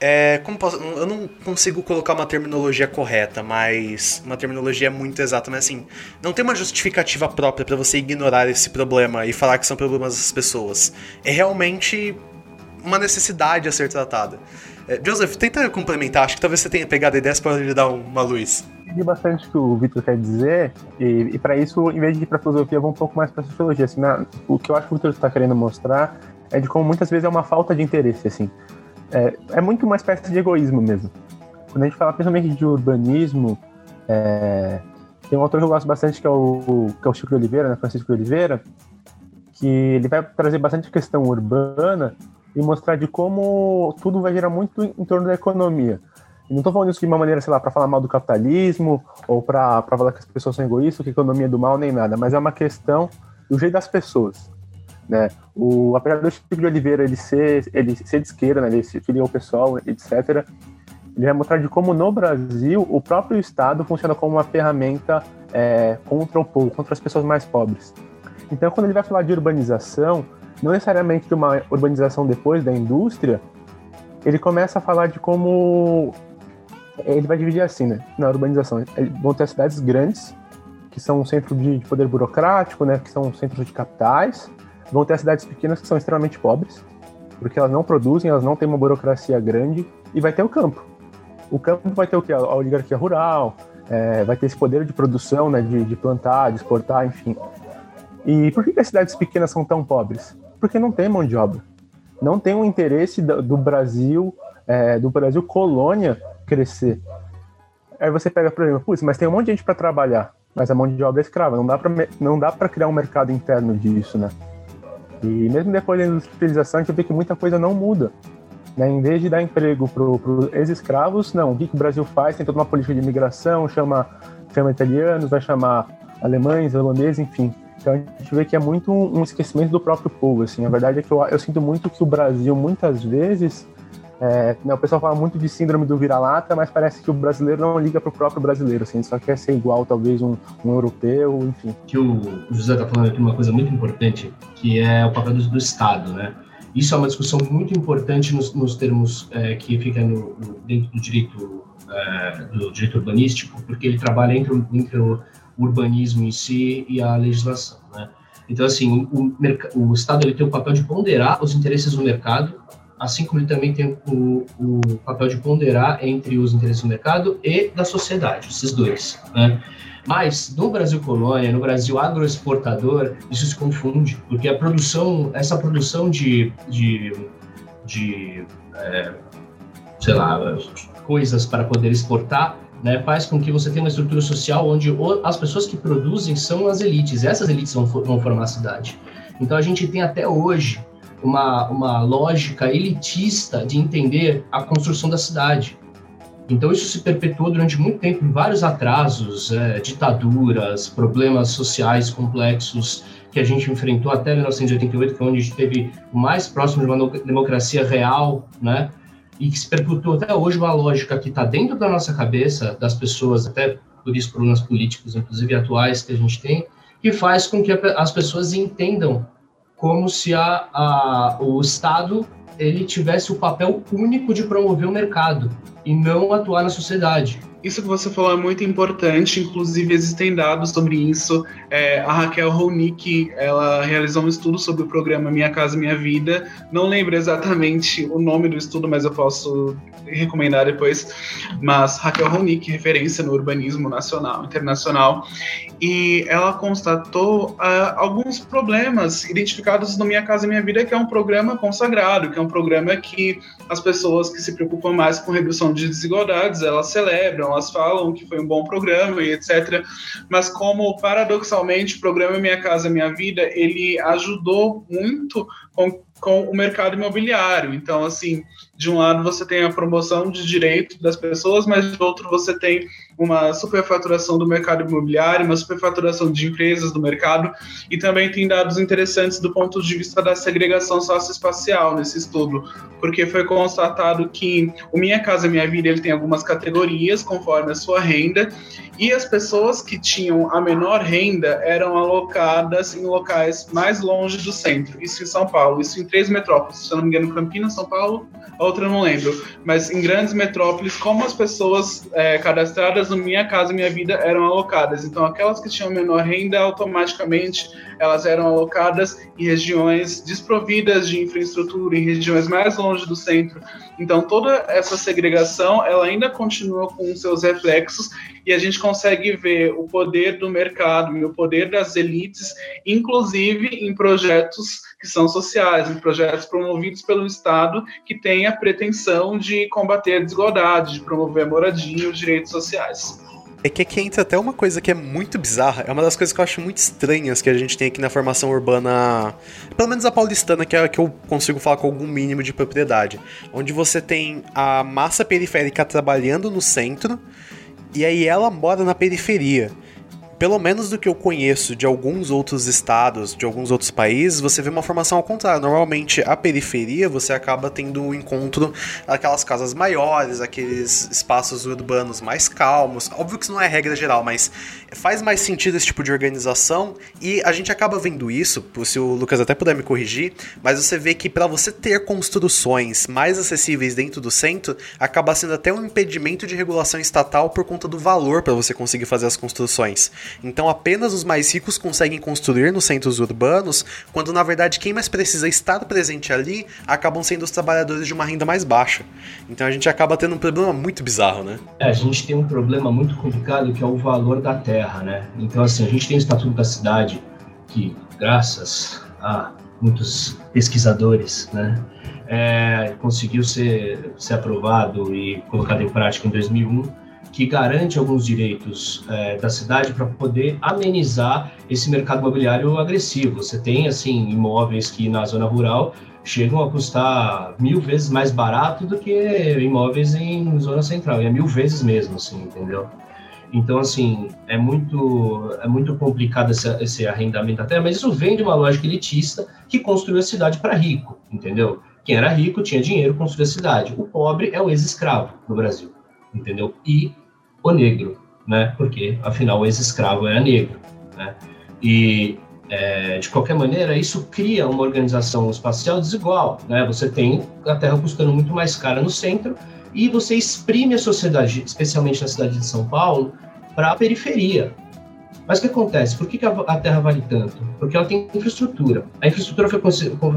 [0.07, 5.51] é, como posso, eu não consigo colocar uma terminologia correta, mas uma terminologia muito exata,
[5.51, 5.87] mas assim,
[6.23, 10.15] não tem uma justificativa própria para você ignorar esse problema e falar que são problemas
[10.15, 10.93] das pessoas.
[11.25, 12.15] É realmente
[12.85, 14.39] uma necessidade a ser tratada.
[14.87, 17.89] É, Joseph, tenta complementar, acho que talvez você tenha pegado a ideia para lhe dar
[17.89, 18.63] uma luz.
[18.83, 22.25] Entendi bastante o que o Vitor quer dizer, e, e para isso, em vez de
[22.25, 23.87] ir para filosofia, vou um pouco mais para sociologia.
[23.87, 26.85] Assim, na, o que eu acho que o Vitor está querendo mostrar é de como
[26.85, 28.51] muitas vezes é uma falta de interesse, assim
[29.15, 31.11] é, é muito uma espécie de egoísmo mesmo.
[31.71, 33.59] Quando a gente fala principalmente de urbanismo,
[34.09, 34.81] é,
[35.29, 37.35] tem um autor que eu gosto bastante que é o, que é o Chico de
[37.37, 38.63] Oliveira, né, Francisco de Oliveira,
[39.53, 42.15] que ele vai trazer bastante questão urbana
[42.55, 46.01] e mostrar de como tudo vai girar muito em torno da economia.
[46.49, 49.03] E não estou falando isso de uma maneira, sei lá, para falar mal do capitalismo
[49.27, 51.91] ou para falar que as pessoas são egoístas, que a economia é do mal, nem
[51.91, 53.09] nada, mas é uma questão
[53.49, 54.51] do jeito das pessoas.
[55.09, 55.29] Né?
[55.55, 58.69] O, apesar do Chico de Oliveira ele ser, ele ser de esquerda, né?
[58.69, 60.47] ele se filiou ao pessoal, etc.,
[61.17, 65.99] Ele vai mostrar de como no Brasil o próprio Estado funciona como uma ferramenta é,
[66.07, 67.95] contra o povo, contra as pessoas mais pobres.
[68.51, 70.25] Então, quando ele vai falar de urbanização,
[70.63, 73.41] não necessariamente de uma urbanização depois da indústria,
[74.25, 76.15] ele começa a falar de como
[77.05, 78.05] ele vai dividir assim, né?
[78.19, 78.83] Na urbanização,
[79.21, 80.35] vão ter cidades grandes
[80.91, 82.99] que são um centro de poder burocrático, né?
[82.99, 84.49] Que são centros de capitais.
[84.95, 86.85] Vão ter as cidades pequenas que são extremamente pobres,
[87.41, 89.85] porque elas não produzem, elas não têm uma burocracia grande.
[90.15, 90.85] E vai ter o campo.
[91.51, 92.33] O campo vai ter o que?
[92.33, 93.57] A oligarquia rural,
[93.91, 95.61] é, vai ter esse poder de produção, né?
[95.61, 97.37] De, de plantar, de exportar, enfim.
[98.25, 100.39] E por que, as cidades pequenas são tão pobres?
[100.61, 101.61] Porque não tem mão de obra.
[102.23, 104.33] Não tem um interesse do, do Brasil,
[104.65, 107.01] é, do Brasil colônia, crescer.
[107.99, 110.75] Aí você pega, por exemplo, mas tem um monte de gente para trabalhar, mas a
[110.75, 111.57] mão de obra é escrava.
[112.21, 114.31] Não dá para criar um mercado interno disso, né?
[115.25, 118.13] E mesmo depois da industrialização, a gente vê que muita coisa não muda.
[118.77, 118.89] Né?
[118.91, 121.53] Em vez de dar emprego para os ex-escravos, não.
[121.53, 122.37] O que, que o Brasil faz?
[122.37, 124.07] Tem toda uma política de imigração, chama,
[124.53, 125.87] chama italianos, vai chamar
[126.21, 127.55] alemães, holandeses, enfim.
[127.81, 130.43] Então a gente vê que é muito um esquecimento do próprio povo.
[130.43, 130.65] Assim.
[130.65, 133.67] A verdade é que eu, eu sinto muito que o Brasil, muitas vezes,
[134.21, 137.61] é, né, o pessoal fala muito de síndrome do vira-lata, mas parece que o brasileiro
[137.61, 141.41] não liga para o próprio brasileiro, assim, só quer ser igual, talvez, um, um europeu,
[141.49, 141.75] enfim.
[141.87, 145.51] Que o José está falando aqui uma coisa muito importante, que é o papel do,
[145.51, 146.35] do Estado, né?
[146.75, 151.01] Isso é uma discussão muito importante nos, nos termos é, que fica no, dentro do
[151.01, 155.21] direito, é, do direito urbanístico, porque ele trabalha entre, entre o
[155.57, 158.09] urbanismo em si e a legislação, né?
[158.49, 159.35] Então, assim, o,
[159.75, 162.55] o Estado ele tem o papel de ponderar os interesses do mercado,
[162.99, 167.39] assim como ele também tem o, o papel de ponderar entre os interesses do mercado
[167.43, 169.63] e da sociedade, esses dois, né?
[170.07, 176.11] Mas no Brasil colônia, no Brasil agroexportador, isso se confunde, porque a produção, essa produção
[176.11, 177.17] de, de,
[177.87, 179.15] de é,
[179.99, 180.59] sei lá,
[181.07, 185.39] coisas para poder exportar, né, faz com que você tenha uma estrutura social onde as
[185.39, 188.99] pessoas que produzem são as elites, essas elites vão, vão formar a cidade.
[189.41, 190.79] Então a gente tem até hoje
[191.25, 195.77] uma, uma lógica elitista de entender a construção da cidade.
[196.49, 203.03] Então isso se perpetuou durante muito tempo em vários atrasos, é, ditaduras, problemas sociais complexos
[203.33, 206.85] que a gente enfrentou até 1988, que é onde a gente teve o mais próximo
[206.85, 208.91] de uma democracia real, né?
[209.41, 212.95] E que se perpetuou até hoje uma lógica que está dentro da nossa cabeça, das
[212.95, 216.67] pessoas, até por isso problemas políticos, inclusive atuais, que a gente tem,
[217.03, 219.27] que faz com que as pessoas entendam
[219.77, 222.27] como se a, a, o Estado
[222.59, 225.51] ele tivesse o papel único de promover o mercado
[225.85, 227.41] e não atuar na sociedade.
[227.65, 231.47] Isso que você falou é muito importante, inclusive existem dados sobre isso.
[231.71, 236.47] É, a Raquel Ronick, ela realizou um estudo sobre o programa Minha Casa Minha Vida.
[236.71, 239.75] Não lembro exatamente o nome do estudo, mas eu posso
[240.07, 241.09] recomendar depois.
[241.63, 245.27] Mas Raquel Ronick, referência no urbanismo nacional, internacional,
[245.81, 251.07] e ela constatou uh, alguns problemas identificados no Minha Casa Minha Vida, que é um
[251.07, 255.73] programa consagrado, que é um programa que as pessoas que se preocupam mais com redução
[255.73, 259.83] de desigualdades, elas celebram, elas falam que foi um bom programa e etc.
[260.29, 266.57] Mas como paradoxalmente o programa Minha Casa Minha Vida ele ajudou muito com, com o
[266.57, 267.73] mercado imobiliário.
[267.73, 268.45] Então assim,
[268.77, 272.59] de um lado você tem a promoção de direito das pessoas, mas de outro você
[272.59, 277.53] tem uma superfaturação do mercado imobiliário, uma superfaturação de empresas do mercado,
[277.89, 282.65] e também tem dados interessantes do ponto de vista da segregação socioespacial nesse estudo,
[283.01, 287.75] porque foi constatado que o Minha Casa Minha Vida ele tem algumas categorias conforme a
[287.77, 288.49] sua renda,
[288.99, 294.53] e as pessoas que tinham a menor renda eram alocadas em locais mais longe do
[294.53, 297.75] centro, isso em São Paulo, isso em três metrópoles, se eu não me engano, Campinas,
[297.75, 298.29] São Paulo,
[298.65, 303.47] outra eu não lembro, mas em grandes metrópoles, como as pessoas é, cadastradas no Minha
[303.47, 305.05] Casa Minha Vida eram alocadas.
[305.05, 311.97] Então, aquelas que tinham menor renda, automaticamente elas eram alocadas em regiões desprovidas de infraestrutura,
[311.97, 313.61] em regiões mais longe do centro.
[313.99, 318.11] Então, toda essa segregação, ela ainda continua com seus reflexos
[318.45, 322.53] e a gente consegue ver o poder do mercado e o poder das elites,
[322.85, 329.37] inclusive em projetos que são sociais, em projetos promovidos pelo Estado que têm a pretensão
[329.37, 333.23] de combater a desigualdade, de promover a moradia e os direitos sociais.
[333.63, 336.33] É que aqui entra até uma coisa que é muito bizarra, é uma das coisas
[336.33, 339.35] que eu acho muito estranhas que a gente tem aqui na formação urbana,
[339.77, 342.55] pelo menos a paulistana, que é a que eu consigo falar com algum mínimo de
[342.55, 343.21] propriedade,
[343.53, 347.21] onde você tem a massa periférica trabalhando no centro,
[347.95, 349.71] e aí ela mora na periferia
[350.45, 354.61] pelo menos do que eu conheço de alguns outros estados, de alguns outros países, você
[354.61, 355.59] vê uma formação ao contrário.
[355.63, 358.71] Normalmente, a periferia, você acaba tendo um encontro
[359.09, 363.11] aquelas casas maiores, aqueles espaços urbanos mais calmos.
[363.17, 364.51] Óbvio que isso não é regra geral, mas
[364.93, 369.15] faz mais sentido esse tipo de organização e a gente acaba vendo isso, se o
[369.15, 373.95] Lucas até puder me corrigir, mas você vê que para você ter construções mais acessíveis
[373.95, 378.43] dentro do centro, acaba sendo até um impedimento de regulação estatal por conta do valor
[378.43, 380.13] para você conseguir fazer as construções.
[380.43, 385.09] Então apenas os mais ricos conseguem construir nos centros urbanos, quando na verdade quem mais
[385.09, 389.05] precisa estar presente ali acabam sendo os trabalhadores de uma renda mais baixa.
[389.49, 391.59] Então a gente acaba tendo um problema muito bizarro, né?
[391.79, 395.27] É, a gente tem um problema muito complicado que é o valor da terra, né?
[395.39, 397.23] Então assim, a gente tem o Estatuto da Cidade
[397.69, 401.83] que, graças a muitos pesquisadores, né,
[402.27, 406.83] é, conseguiu ser, ser aprovado e colocado em prática em 2001,
[407.35, 413.43] que garante alguns direitos é, da cidade para poder amenizar esse mercado imobiliário agressivo.
[413.43, 418.87] Você tem, assim, imóveis que na zona rural chegam a custar mil vezes mais barato
[418.87, 422.89] do que imóveis em zona central, e é mil vezes mesmo, assim, entendeu?
[423.53, 428.37] Então, assim, é muito, é muito complicado esse, esse arrendamento da terra, mas isso vem
[428.37, 431.81] de uma lógica elitista que construiu a cidade para rico, entendeu?
[432.05, 433.95] Quem era rico tinha dinheiro, construiu a cidade.
[433.99, 435.93] O pobre é o ex-escravo no Brasil,
[436.33, 436.75] entendeu?
[436.87, 437.13] E
[437.65, 438.75] o negro, né?
[438.77, 440.79] Porque, afinal, o ex-escravo era negro,
[441.17, 441.35] né?
[441.83, 446.87] E, é, de qualquer maneira, isso cria uma organização espacial desigual, né?
[446.87, 449.57] Você tem a terra custando muito mais cara no centro
[449.95, 453.33] e você exprime a sociedade, especialmente na cidade de São Paulo,
[453.75, 454.73] para a periferia.
[455.47, 456.17] Mas o que acontece?
[456.17, 457.57] Por que, a Terra vale tanto?
[457.79, 459.05] Porque ela tem infraestrutura.
[459.21, 459.81] A infraestrutura foi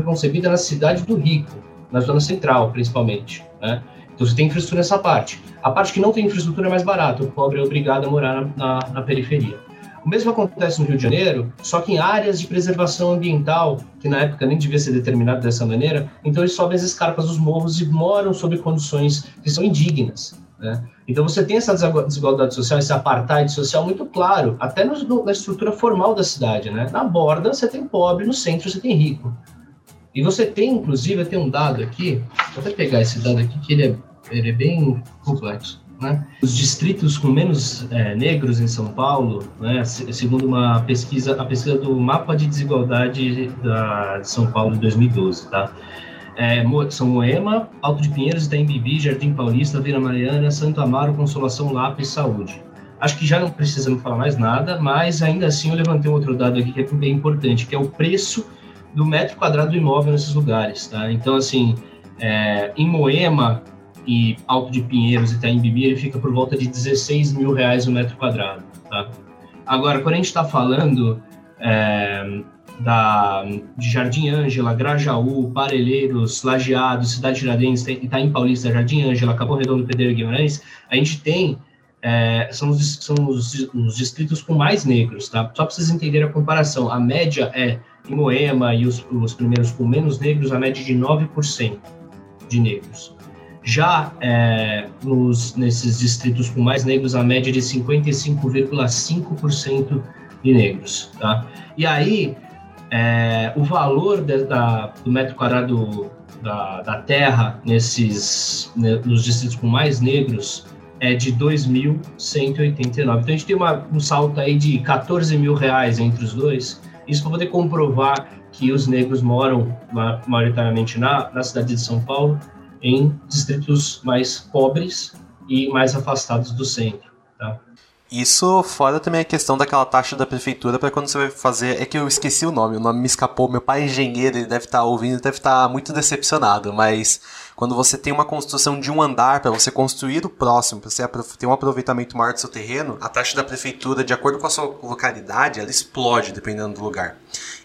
[0.04, 1.56] concebida na cidade do rico,
[1.92, 3.44] na zona central, principalmente.
[3.62, 3.82] Né?
[4.18, 5.40] Então você tem infraestrutura nessa parte.
[5.62, 8.42] A parte que não tem infraestrutura é mais barata, o pobre é obrigado a morar
[8.42, 9.60] na, na, na periferia.
[10.04, 14.10] O mesmo acontece no Rio de Janeiro, só que em áreas de preservação ambiental, que
[14.10, 17.80] na época nem devia ser determinado dessa maneira, então eles sobem as escarpas dos morros
[17.80, 20.40] e moram sob condições que são indignas.
[20.58, 20.84] Né?
[21.08, 25.72] Então você tem essa desigualdade social, esse apartheid social muito claro, até no, na estrutura
[25.72, 26.72] formal da cidade.
[26.72, 26.88] Né?
[26.92, 29.32] Na borda você tem pobre, no centro você tem rico.
[30.18, 32.24] E você tem, inclusive, tem um dado aqui,
[32.56, 33.96] vou até pegar esse dado aqui, que ele é,
[34.32, 35.80] ele é bem complexo.
[36.02, 36.26] Né?
[36.42, 41.78] Os distritos com menos é, negros em São Paulo, né, segundo uma pesquisa, a pesquisa
[41.78, 45.72] do Mapa de Desigualdade da, de São Paulo de 2012, tá?
[46.36, 51.72] É, são Moema, Alto de Pinheiros, Itaim Bibi, Jardim Paulista, Vila Mariana, Santo Amaro, Consolação
[51.72, 52.60] Lápis, Saúde.
[53.00, 56.36] Acho que já não precisamos falar mais nada, mas ainda assim eu levantei um outro
[56.36, 58.48] dado aqui que é bem importante, que é o preço
[58.98, 61.12] do metro quadrado do imóvel nesses lugares, tá?
[61.12, 61.76] Então, assim,
[62.20, 63.64] é, em Moema,
[64.08, 67.86] e Alto de Pinheiros e Itaim Bibi, ele fica por volta de 16 mil reais
[67.86, 68.64] o metro quadrado.
[68.90, 69.10] Tá?
[69.66, 71.22] Agora, quando a gente está falando
[71.60, 72.42] é,
[72.80, 73.44] da,
[73.78, 80.16] de Jardim Ângela, Grajaú, Parelheiros, Lajeado, Cidade Tiradentes, Itaim Paulista, Jardim Ângela, Capão Redondo, Pedreiro
[80.16, 81.58] Guimarães, a gente tem
[82.02, 85.52] é, são, os, são os, os, distritos com mais negros, tá?
[85.54, 89.72] Só para vocês entenderem a comparação, a média é em Moema e os, os primeiros
[89.72, 91.78] com menos negros, a média de 9%
[92.48, 93.16] de negros.
[93.64, 100.04] Já é, nos, nesses distritos com mais negros, a média é de 55,5%
[100.44, 101.12] de negros.
[101.20, 101.46] Tá?
[101.76, 102.38] E aí,
[102.92, 106.10] é, o valor de, da, do metro quadrado
[106.42, 110.66] da, da terra nesses, né, nos distritos com mais negros
[111.00, 112.98] é de 2.189.
[112.98, 116.82] Então a gente tem uma, um salto aí de 14 mil reais entre os dois.
[117.08, 119.78] Isso para poder comprovar que os negros moram
[120.28, 122.40] majoritariamente na, na cidade de São Paulo
[122.82, 125.14] em distritos mais pobres
[125.48, 127.12] e mais afastados do centro.
[127.38, 127.60] Tá?
[128.10, 131.82] Isso fora também a questão daquela taxa da prefeitura para quando você vai fazer.
[131.82, 133.50] É que eu esqueci o nome, o nome me escapou.
[133.52, 137.20] Meu pai é engenheiro, ele deve estar tá ouvindo, deve estar tá muito decepcionado, mas
[137.54, 141.06] quando você tem uma construção de um andar para você construir o próximo, para você
[141.38, 144.50] ter um aproveitamento maior do seu terreno, a taxa da prefeitura, de acordo com a
[144.50, 147.18] sua localidade, ela explode dependendo do lugar.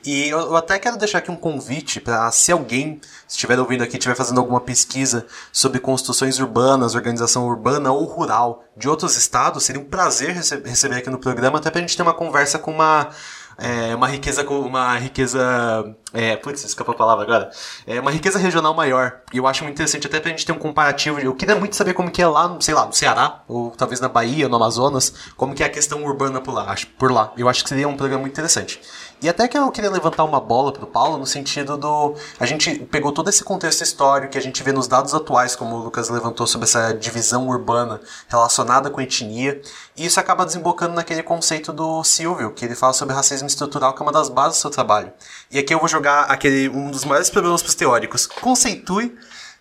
[0.04, 4.16] E eu até quero deixar aqui um convite para se alguém estiver ouvindo aqui, estiver
[4.16, 9.84] fazendo alguma pesquisa sobre construções urbanas, organização urbana ou rural de outros estados, seria um
[9.84, 13.10] prazer receber aqui no programa, até para a gente ter uma conversa com uma
[13.58, 17.50] é, uma riqueza uma riqueza É, putz, escapou a palavra agora.
[17.86, 19.20] É uma riqueza regional maior.
[19.32, 21.18] E eu acho muito interessante até pra gente ter um comparativo.
[21.18, 24.08] Eu queria muito saber como que é lá, sei lá, no Ceará, ou talvez na
[24.08, 26.74] Bahia, no Amazonas, como que é a questão urbana por lá.
[26.98, 27.32] Por lá.
[27.36, 28.80] Eu acho que seria um programa muito interessante.
[29.22, 32.14] E até que eu queria levantar uma bola pro Paulo no sentido do.
[32.40, 35.76] A gente pegou todo esse contexto histórico que a gente vê nos dados atuais, como
[35.76, 39.60] o Lucas levantou sobre essa divisão urbana relacionada com etnia,
[39.96, 44.02] e isso acaba desembocando naquele conceito do Silvio, que ele fala sobre racismo estrutural, que
[44.02, 45.12] é uma das bases do seu trabalho.
[45.50, 48.26] E aqui eu vou jogar aquele um dos maiores problemas pros teóricos.
[48.26, 49.16] Conceitue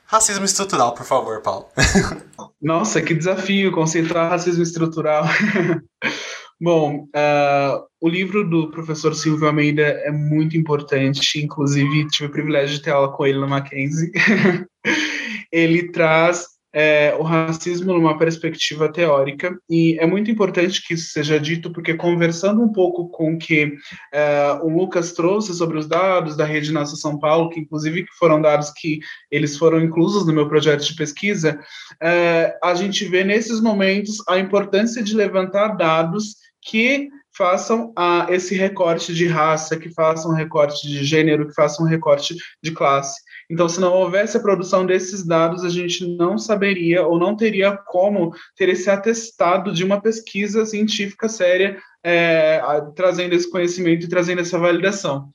[0.08, 1.68] racismo estrutural, por favor, Paulo.
[2.60, 5.24] Nossa, que desafio conceituar racismo estrutural.
[6.62, 12.76] Bom, uh, o livro do professor Silvio Almeida é muito importante, inclusive tive o privilégio
[12.76, 14.12] de ter aula com ele na Mackenzie.
[15.52, 21.40] ele traz é, o racismo numa perspectiva teórica, e é muito importante que isso seja
[21.40, 23.74] dito, porque conversando um pouco com o que
[24.14, 28.40] é, o Lucas trouxe sobre os dados da Rede Nossa São Paulo, que inclusive foram
[28.40, 29.00] dados que
[29.32, 31.60] eles foram inclusos no meu projeto de pesquisa,
[32.00, 37.94] é, a gente vê nesses momentos a importância de levantar dados que façam
[38.30, 43.22] esse recorte de raça, que façam recorte de gênero, que façam recorte de classe.
[43.50, 47.78] Então, se não houvesse a produção desses dados, a gente não saberia ou não teria
[47.88, 52.62] como ter esse atestado de uma pesquisa científica séria, é,
[52.96, 55.30] trazendo esse conhecimento e trazendo essa validação.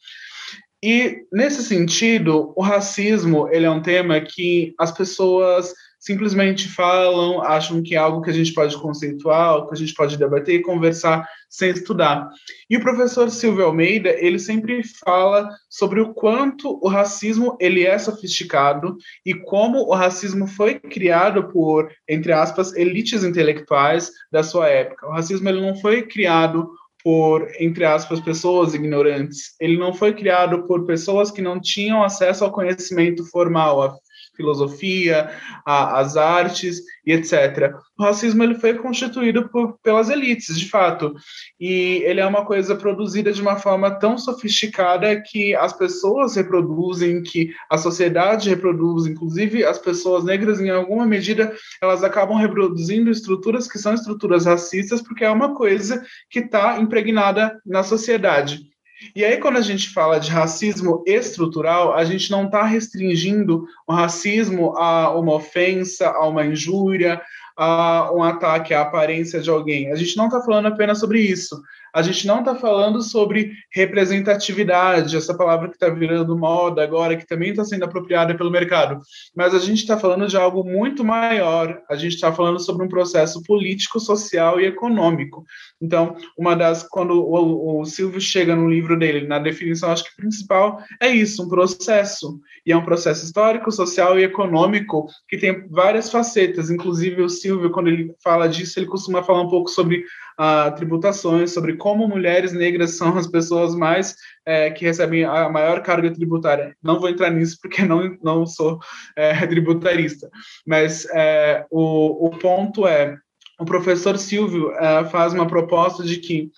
[0.84, 7.82] E, nesse sentido, o racismo ele é um tema que as pessoas simplesmente falam, acham
[7.82, 11.26] que é algo que a gente pode conceituar, que a gente pode debater e conversar
[11.48, 12.28] sem estudar.
[12.68, 17.98] E o professor Silvio Almeida, ele sempre fala sobre o quanto o racismo ele é
[17.98, 25.06] sofisticado e como o racismo foi criado por, entre aspas, elites intelectuais da sua época.
[25.06, 26.68] O racismo ele não foi criado
[27.02, 29.54] por, entre aspas, pessoas ignorantes.
[29.60, 34.00] Ele não foi criado por pessoas que não tinham acesso ao conhecimento formal,
[34.36, 35.30] filosofia,
[35.64, 37.74] a, as artes e etc.
[37.98, 41.14] O racismo ele foi constituído por, pelas elites, de fato,
[41.58, 47.22] e ele é uma coisa produzida de uma forma tão sofisticada que as pessoas reproduzem,
[47.22, 53.66] que a sociedade reproduz, inclusive as pessoas negras, em alguma medida, elas acabam reproduzindo estruturas
[53.66, 58.75] que são estruturas racistas, porque é uma coisa que está impregnada na sociedade.
[59.14, 63.92] E aí, quando a gente fala de racismo estrutural, a gente não está restringindo o
[63.92, 67.20] racismo a uma ofensa, a uma injúria,
[67.56, 69.90] a um ataque à aparência de alguém.
[69.90, 71.62] A gente não está falando apenas sobre isso
[71.96, 77.26] a gente não está falando sobre representatividade, essa palavra que está virando moda agora, que
[77.26, 79.00] também está sendo apropriada pelo mercado,
[79.34, 82.88] mas a gente está falando de algo muito maior, a gente está falando sobre um
[82.88, 85.42] processo político, social e econômico.
[85.80, 90.16] Então, uma das, quando o, o Silvio chega no livro dele, na definição, acho que
[90.16, 95.66] principal é isso, um processo, e é um processo histórico, social e econômico que tem
[95.68, 100.04] várias facetas, inclusive o Silvio, quando ele fala disso, ele costuma falar um pouco sobre
[100.38, 105.82] uh, tributações, sobre como mulheres negras são as pessoas mais é, que recebem a maior
[105.82, 106.76] carga tributária.
[106.82, 108.78] Não vou entrar nisso porque não, não sou
[109.16, 110.30] é, tributarista,
[110.66, 113.16] mas é, o, o ponto é,
[113.58, 116.50] o professor Silvio é, faz uma proposta de que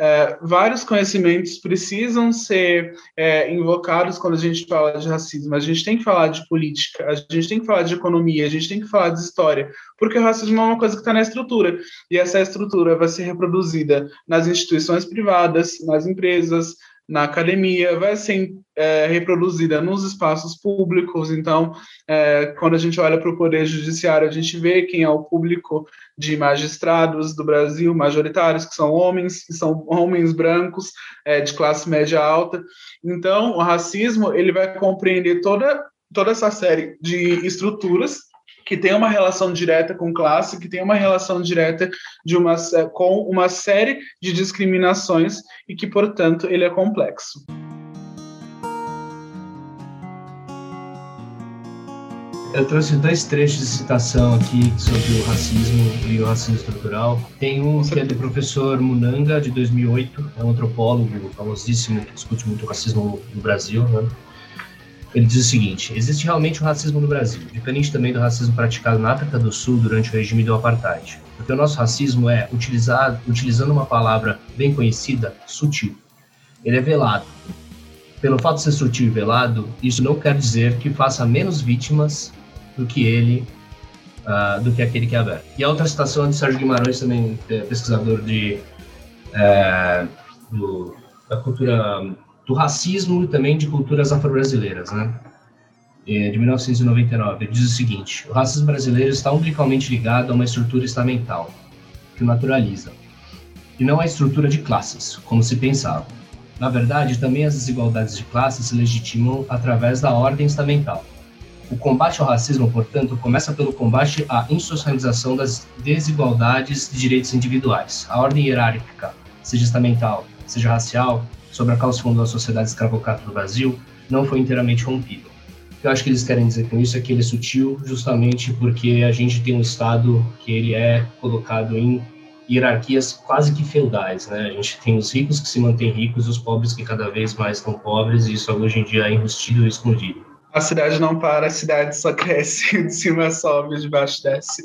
[0.00, 5.54] é, vários conhecimentos precisam ser é, invocados quando a gente fala de racismo.
[5.54, 8.50] A gente tem que falar de política, a gente tem que falar de economia, a
[8.50, 11.20] gente tem que falar de história, porque o racismo é uma coisa que está na
[11.20, 11.78] estrutura,
[12.10, 16.74] e essa estrutura vai ser reproduzida nas instituições privadas, nas empresas,
[17.08, 21.30] na academia, vai ser é, reproduzida nos espaços públicos.
[21.30, 21.72] Então,
[22.08, 25.22] é, quando a gente olha para o Poder Judiciário, a gente vê quem é o
[25.22, 25.86] público
[26.16, 30.92] de magistrados do Brasil, majoritários, que são homens, que são homens brancos,
[31.24, 32.62] é, de classe média alta.
[33.04, 38.31] Então, o racismo ele vai compreender toda, toda essa série de estruturas
[38.64, 41.90] que tem uma relação direta com classe, que tem uma relação direta
[42.24, 42.56] de uma,
[42.92, 47.44] com uma série de discriminações e que, portanto, ele é complexo.
[52.54, 57.18] Eu trouxe dois trechos de citação aqui sobre o racismo e o racismo estrutural.
[57.38, 62.46] Tem um que é do professor Munanga, de 2008, é um antropólogo famosíssimo que discute
[62.46, 64.06] muito o racismo no Brasil, né?
[65.14, 68.98] Ele diz o seguinte: existe realmente o racismo no Brasil, diferente também do racismo praticado
[68.98, 71.18] na África do Sul durante o regime do apartheid.
[71.36, 75.96] Porque o nosso racismo é, utilizado, utilizando uma palavra bem conhecida, sutil.
[76.64, 77.26] Ele é velado.
[78.20, 82.32] Pelo fato de ser sutil e velado, isso não quer dizer que faça menos vítimas
[82.76, 83.44] do que ele,
[84.20, 85.44] uh, do que aquele que é aberto.
[85.58, 88.58] E a outra citação é de Sérgio Guimarães, também é pesquisador de,
[89.34, 90.06] é,
[90.52, 90.94] do,
[91.28, 92.14] da cultura
[92.46, 95.12] do racismo e também de culturas afro-brasileiras, né?
[96.06, 97.44] É, de 1999.
[97.44, 101.50] Ele diz o seguinte: o racismo brasileiro está umbilicalmente ligado a uma estrutura estamental,
[102.16, 102.92] que o naturaliza,
[103.78, 106.06] e não a estrutura de classes, como se pensava.
[106.58, 111.04] Na verdade, também as desigualdades de classes se legitimam através da ordem estamental.
[111.70, 118.06] O combate ao racismo, portanto, começa pelo combate à insocialização das desigualdades de direitos individuais.
[118.10, 123.24] A ordem hierárquica, seja estamental, seja racial, sobre a qual se fundou a sociedade escravocrata
[123.24, 123.78] do Brasil,
[124.10, 125.28] não foi inteiramente rompida.
[125.70, 127.80] O que eu acho que eles querem dizer com isso é que ele é sutil
[127.84, 132.02] justamente porque a gente tem um Estado que ele é colocado em
[132.50, 134.48] hierarquias quase que feudais, né?
[134.48, 137.58] A gente tem os ricos que se mantêm ricos os pobres que cada vez mais
[137.58, 140.31] estão pobres, e isso hoje em dia é enrustido e escondido.
[140.52, 144.62] A cidade não para, a cidade só cresce, de cima sobe, de baixo desce.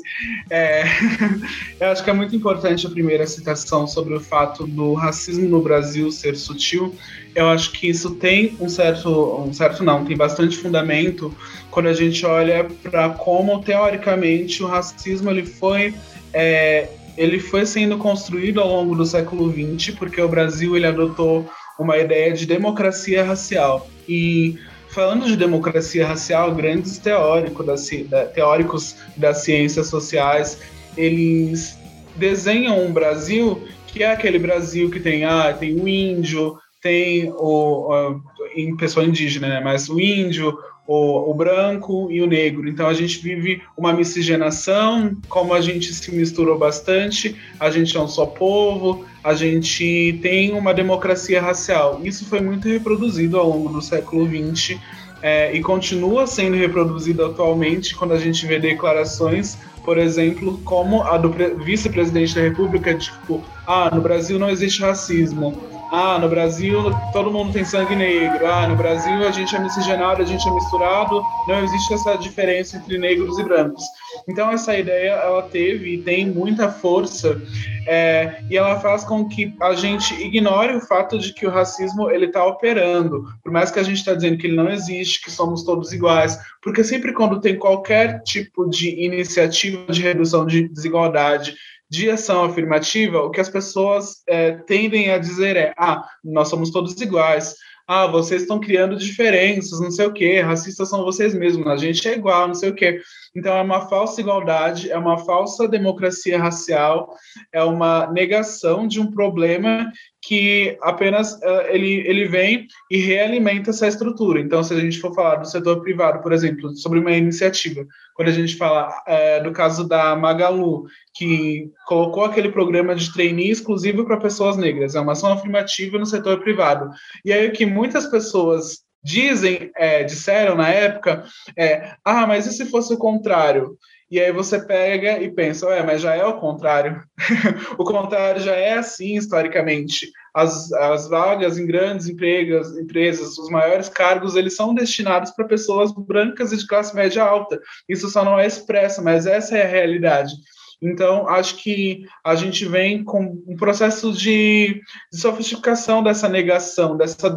[0.50, 0.84] É,
[1.80, 5.62] eu acho que é muito importante a primeira citação sobre o fato do racismo no
[5.62, 6.94] Brasil ser sutil.
[7.34, 9.10] Eu acho que isso tem um certo,
[9.40, 11.34] um certo não, tem bastante fundamento
[11.70, 15.94] quando a gente olha para como teoricamente o racismo ele foi
[16.32, 21.50] é, ele foi sendo construído ao longo do século XX, porque o Brasil ele adotou
[21.78, 24.56] uma ideia de democracia racial e
[24.88, 27.90] falando de democracia racial, grandes teóricos das,
[28.34, 30.60] teóricos das ciências sociais,
[30.96, 31.78] eles
[32.16, 38.20] desenham um Brasil que é aquele Brasil que tem, ah, tem o índio, tem o,
[38.54, 39.60] em pessoa indígena, né?
[39.60, 40.56] mas o índio,
[40.88, 42.66] o, o, branco e o negro.
[42.66, 48.00] Então a gente vive uma miscigenação, como a gente se misturou bastante, a gente é
[48.00, 52.00] um só povo, a gente tem uma democracia racial.
[52.02, 54.78] Isso foi muito reproduzido ao longo do século XX
[55.20, 61.18] é, e continua sendo reproduzido atualmente quando a gente vê declarações, por exemplo, como a
[61.18, 61.28] do
[61.62, 66.78] vice-presidente da República, tipo, ah, no Brasil não existe racismo ah, no Brasil
[67.12, 68.46] todo mundo tem sangue negro.
[68.46, 71.22] Ah, no Brasil a gente é miscigenado, a gente é misturado.
[71.46, 73.84] Não existe essa diferença entre negros e brancos.
[74.28, 77.40] Então essa ideia ela teve e tem muita força
[77.86, 82.10] é, e ela faz com que a gente ignore o fato de que o racismo
[82.10, 85.30] ele está operando, por mais que a gente está dizendo que ele não existe, que
[85.30, 91.54] somos todos iguais, porque sempre quando tem qualquer tipo de iniciativa de redução de desigualdade,
[91.90, 96.70] de ação afirmativa, o que as pessoas é, tendem a dizer é: ah, nós somos
[96.70, 97.54] todos iguais,
[97.86, 102.06] ah, vocês estão criando diferenças, não sei o quê, racistas são vocês mesmos, a gente
[102.06, 103.00] é igual, não sei o quê.
[103.34, 107.16] Então é uma falsa igualdade, é uma falsa democracia racial,
[107.50, 109.90] é uma negação de um problema
[110.28, 114.38] que apenas uh, ele, ele vem e realimenta essa estrutura.
[114.38, 118.28] Então, se a gente for falar do setor privado, por exemplo, sobre uma iniciativa, quando
[118.28, 124.04] a gente fala uh, do caso da Magalu, que colocou aquele programa de trainee exclusivo
[124.04, 126.90] para pessoas negras, é uma ação afirmativa no setor privado.
[127.24, 131.24] E aí o que muitas pessoas dizem, é, disseram na época,
[131.56, 133.78] é, ah, mas e se fosse o contrário?
[134.10, 137.02] E aí você pega e pensa, ué, mas já é o contrário.
[137.76, 140.10] o contrário já é assim historicamente.
[140.34, 145.92] As, as vagas em grandes empregas, empresas, os maiores cargos, eles são destinados para pessoas
[145.92, 147.60] brancas e de classe média alta.
[147.86, 150.32] Isso só não é expresso, mas essa é a realidade.
[150.80, 154.80] Então, acho que a gente vem com um processo de,
[155.12, 157.28] de sofisticação dessa negação, dessa,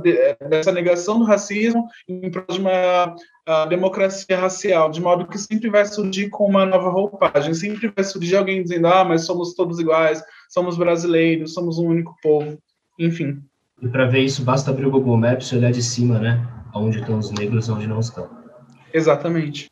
[0.50, 3.16] dessa negação do racismo em prol de uma
[3.68, 8.38] democracia racial, de modo que sempre vai surgir com uma nova roupagem, sempre vai surgir
[8.38, 12.58] alguém dizendo, ah, mas somos todos iguais, somos brasileiros, somos um único povo,
[13.00, 13.42] enfim.
[13.82, 16.48] E para ver isso, basta abrir o Google Maps e olhar de cima, né?
[16.74, 18.30] Onde estão os negros e onde não estão.
[18.94, 19.71] Exatamente.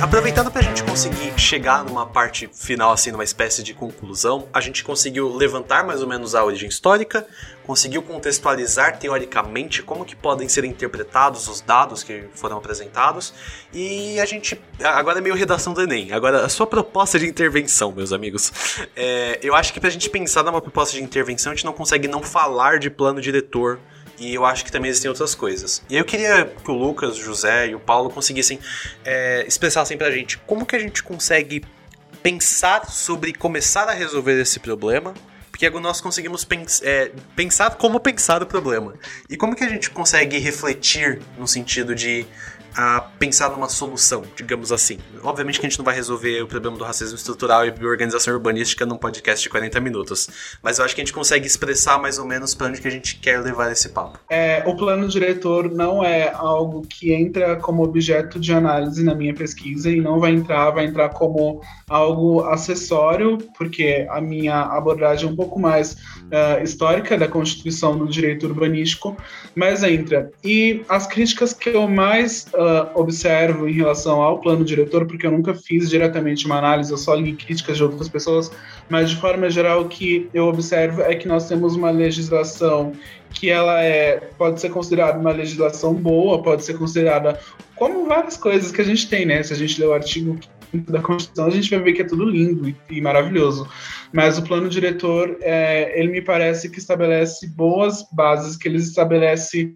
[0.00, 4.60] Aproveitando para a gente conseguir chegar numa parte final, assim, numa espécie de conclusão, a
[4.60, 7.26] gente conseguiu levantar mais ou menos a origem histórica,
[7.64, 13.34] conseguiu contextualizar teoricamente como que podem ser interpretados os dados que foram apresentados
[13.72, 16.12] e a gente agora é meio redação do Enem.
[16.12, 18.52] Agora a sua proposta de intervenção, meus amigos,
[18.96, 21.72] é, eu acho que para a gente pensar numa proposta de intervenção a gente não
[21.72, 23.78] consegue não falar de plano diretor
[24.18, 25.82] e eu acho que também existem outras coisas.
[25.88, 28.58] E eu queria que o Lucas, o José e o Paulo conseguissem
[29.04, 31.64] é, expressassem pra gente como que a gente consegue
[32.22, 35.14] pensar sobre começar a resolver esse problema
[35.58, 38.94] porque nós conseguimos pens é, pensar como pensar o problema.
[39.28, 42.24] E como que a gente consegue refletir no sentido de
[42.78, 44.98] a pensar numa solução, digamos assim.
[45.24, 48.86] Obviamente que a gente não vai resolver o problema do racismo estrutural e organização urbanística
[48.86, 52.24] num podcast de 40 minutos, mas eu acho que a gente consegue expressar mais ou
[52.24, 54.20] menos para onde que a gente quer levar esse papo.
[54.30, 59.34] É, o plano diretor não é algo que entra como objeto de análise na minha
[59.34, 65.32] pesquisa e não vai entrar, vai entrar como algo acessório, porque a minha abordagem é
[65.32, 69.16] um pouco mais uh, histórica da Constituição do Direito Urbanístico,
[69.56, 70.30] mas entra.
[70.44, 75.30] E as críticas que eu mais uh, observo em relação ao plano diretor, porque eu
[75.30, 78.50] nunca fiz diretamente uma análise, eu só li críticas de outras pessoas,
[78.88, 82.92] mas de forma geral o que eu observo é que nós temos uma legislação
[83.30, 87.38] que ela é pode ser considerada uma legislação boa, pode ser considerada
[87.76, 89.42] como várias coisas que a gente tem, né?
[89.42, 90.38] Se a gente ler o artigo
[90.72, 93.68] da Constituição, a gente vai ver que é tudo lindo e, e maravilhoso.
[94.12, 99.74] Mas o plano diretor, é, ele me parece que estabelece boas bases, que ele estabelece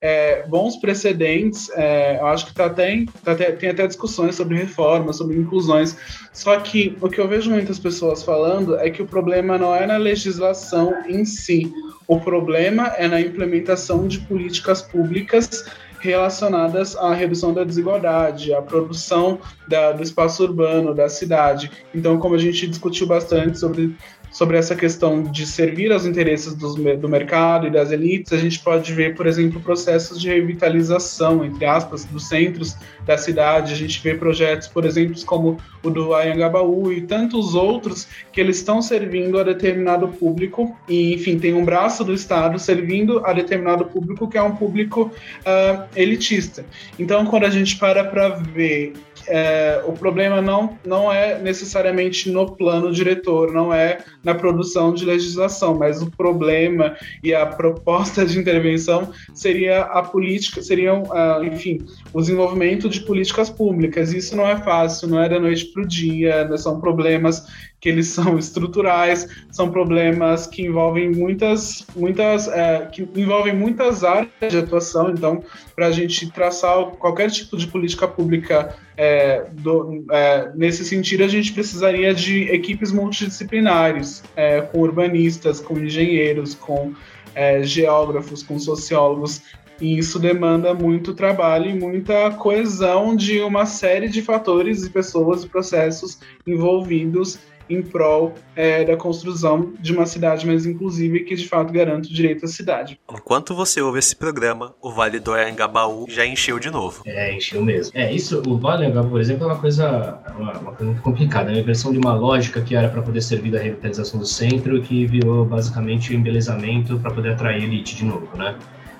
[0.00, 1.70] é, bons precedentes.
[1.74, 5.96] É, eu acho que tá até, tá até, tem até discussões sobre reformas, sobre inclusões.
[6.32, 9.86] Só que o que eu vejo muitas pessoas falando é que o problema não é
[9.86, 11.70] na legislação em si.
[12.06, 15.64] O problema é na implementação de políticas públicas
[16.04, 21.70] relacionadas à redução da desigualdade, à produção da, do espaço urbano, da cidade.
[21.94, 23.96] Então, como a gente discutiu bastante sobre
[24.34, 28.58] sobre essa questão de servir aos interesses dos, do mercado e das elites, a gente
[28.58, 32.76] pode ver, por exemplo, processos de revitalização, entre aspas, dos centros
[33.06, 33.72] da cidade.
[33.72, 38.56] A gente vê projetos, por exemplo, como o do Ayangabaú e tantos outros que eles
[38.56, 43.84] estão servindo a determinado público e, enfim, tem um braço do Estado servindo a determinado
[43.84, 45.12] público que é um público
[45.42, 46.66] uh, elitista.
[46.98, 48.94] Então, quando a gente para para ver
[49.26, 55.04] é, o problema não, não é necessariamente no plano diretor, não é na produção de
[55.04, 61.84] legislação, mas o problema e a proposta de intervenção seria a política, seriam, uh, enfim,
[62.12, 64.12] o desenvolvimento de políticas públicas.
[64.12, 67.46] Isso não é fácil, não é da noite para o dia, são problemas
[67.84, 74.30] que eles são estruturais, são problemas que envolvem muitas, muitas, é, que envolvem muitas áreas
[74.48, 75.10] de atuação.
[75.10, 75.44] Então,
[75.76, 81.28] para a gente traçar qualquer tipo de política pública é, do, é, nesse sentido, a
[81.28, 86.94] gente precisaria de equipes multidisciplinares, é, com urbanistas, com engenheiros, com
[87.34, 89.42] é, geógrafos, com sociólogos,
[89.78, 95.44] e isso demanda muito trabalho e muita coesão de uma série de fatores e pessoas
[95.44, 101.34] e processos envolvidos em prol é, da construção de uma cidade mais inclusiva e que
[101.34, 102.98] de fato garanta o direito à cidade.
[103.10, 107.02] Enquanto você ouve esse programa, o Vale do Anhangabaú já encheu de novo.
[107.06, 107.92] É, encheu mesmo.
[107.94, 111.02] É, isso, o Vale do Anhangabaú, por exemplo, é uma coisa, uma, uma coisa muito
[111.02, 111.50] complicada.
[111.50, 114.80] É uma versão de uma lógica que era para poder servir da revitalização do centro
[114.82, 118.56] que virou basicamente o embelezamento para poder atrair elite de novo, né?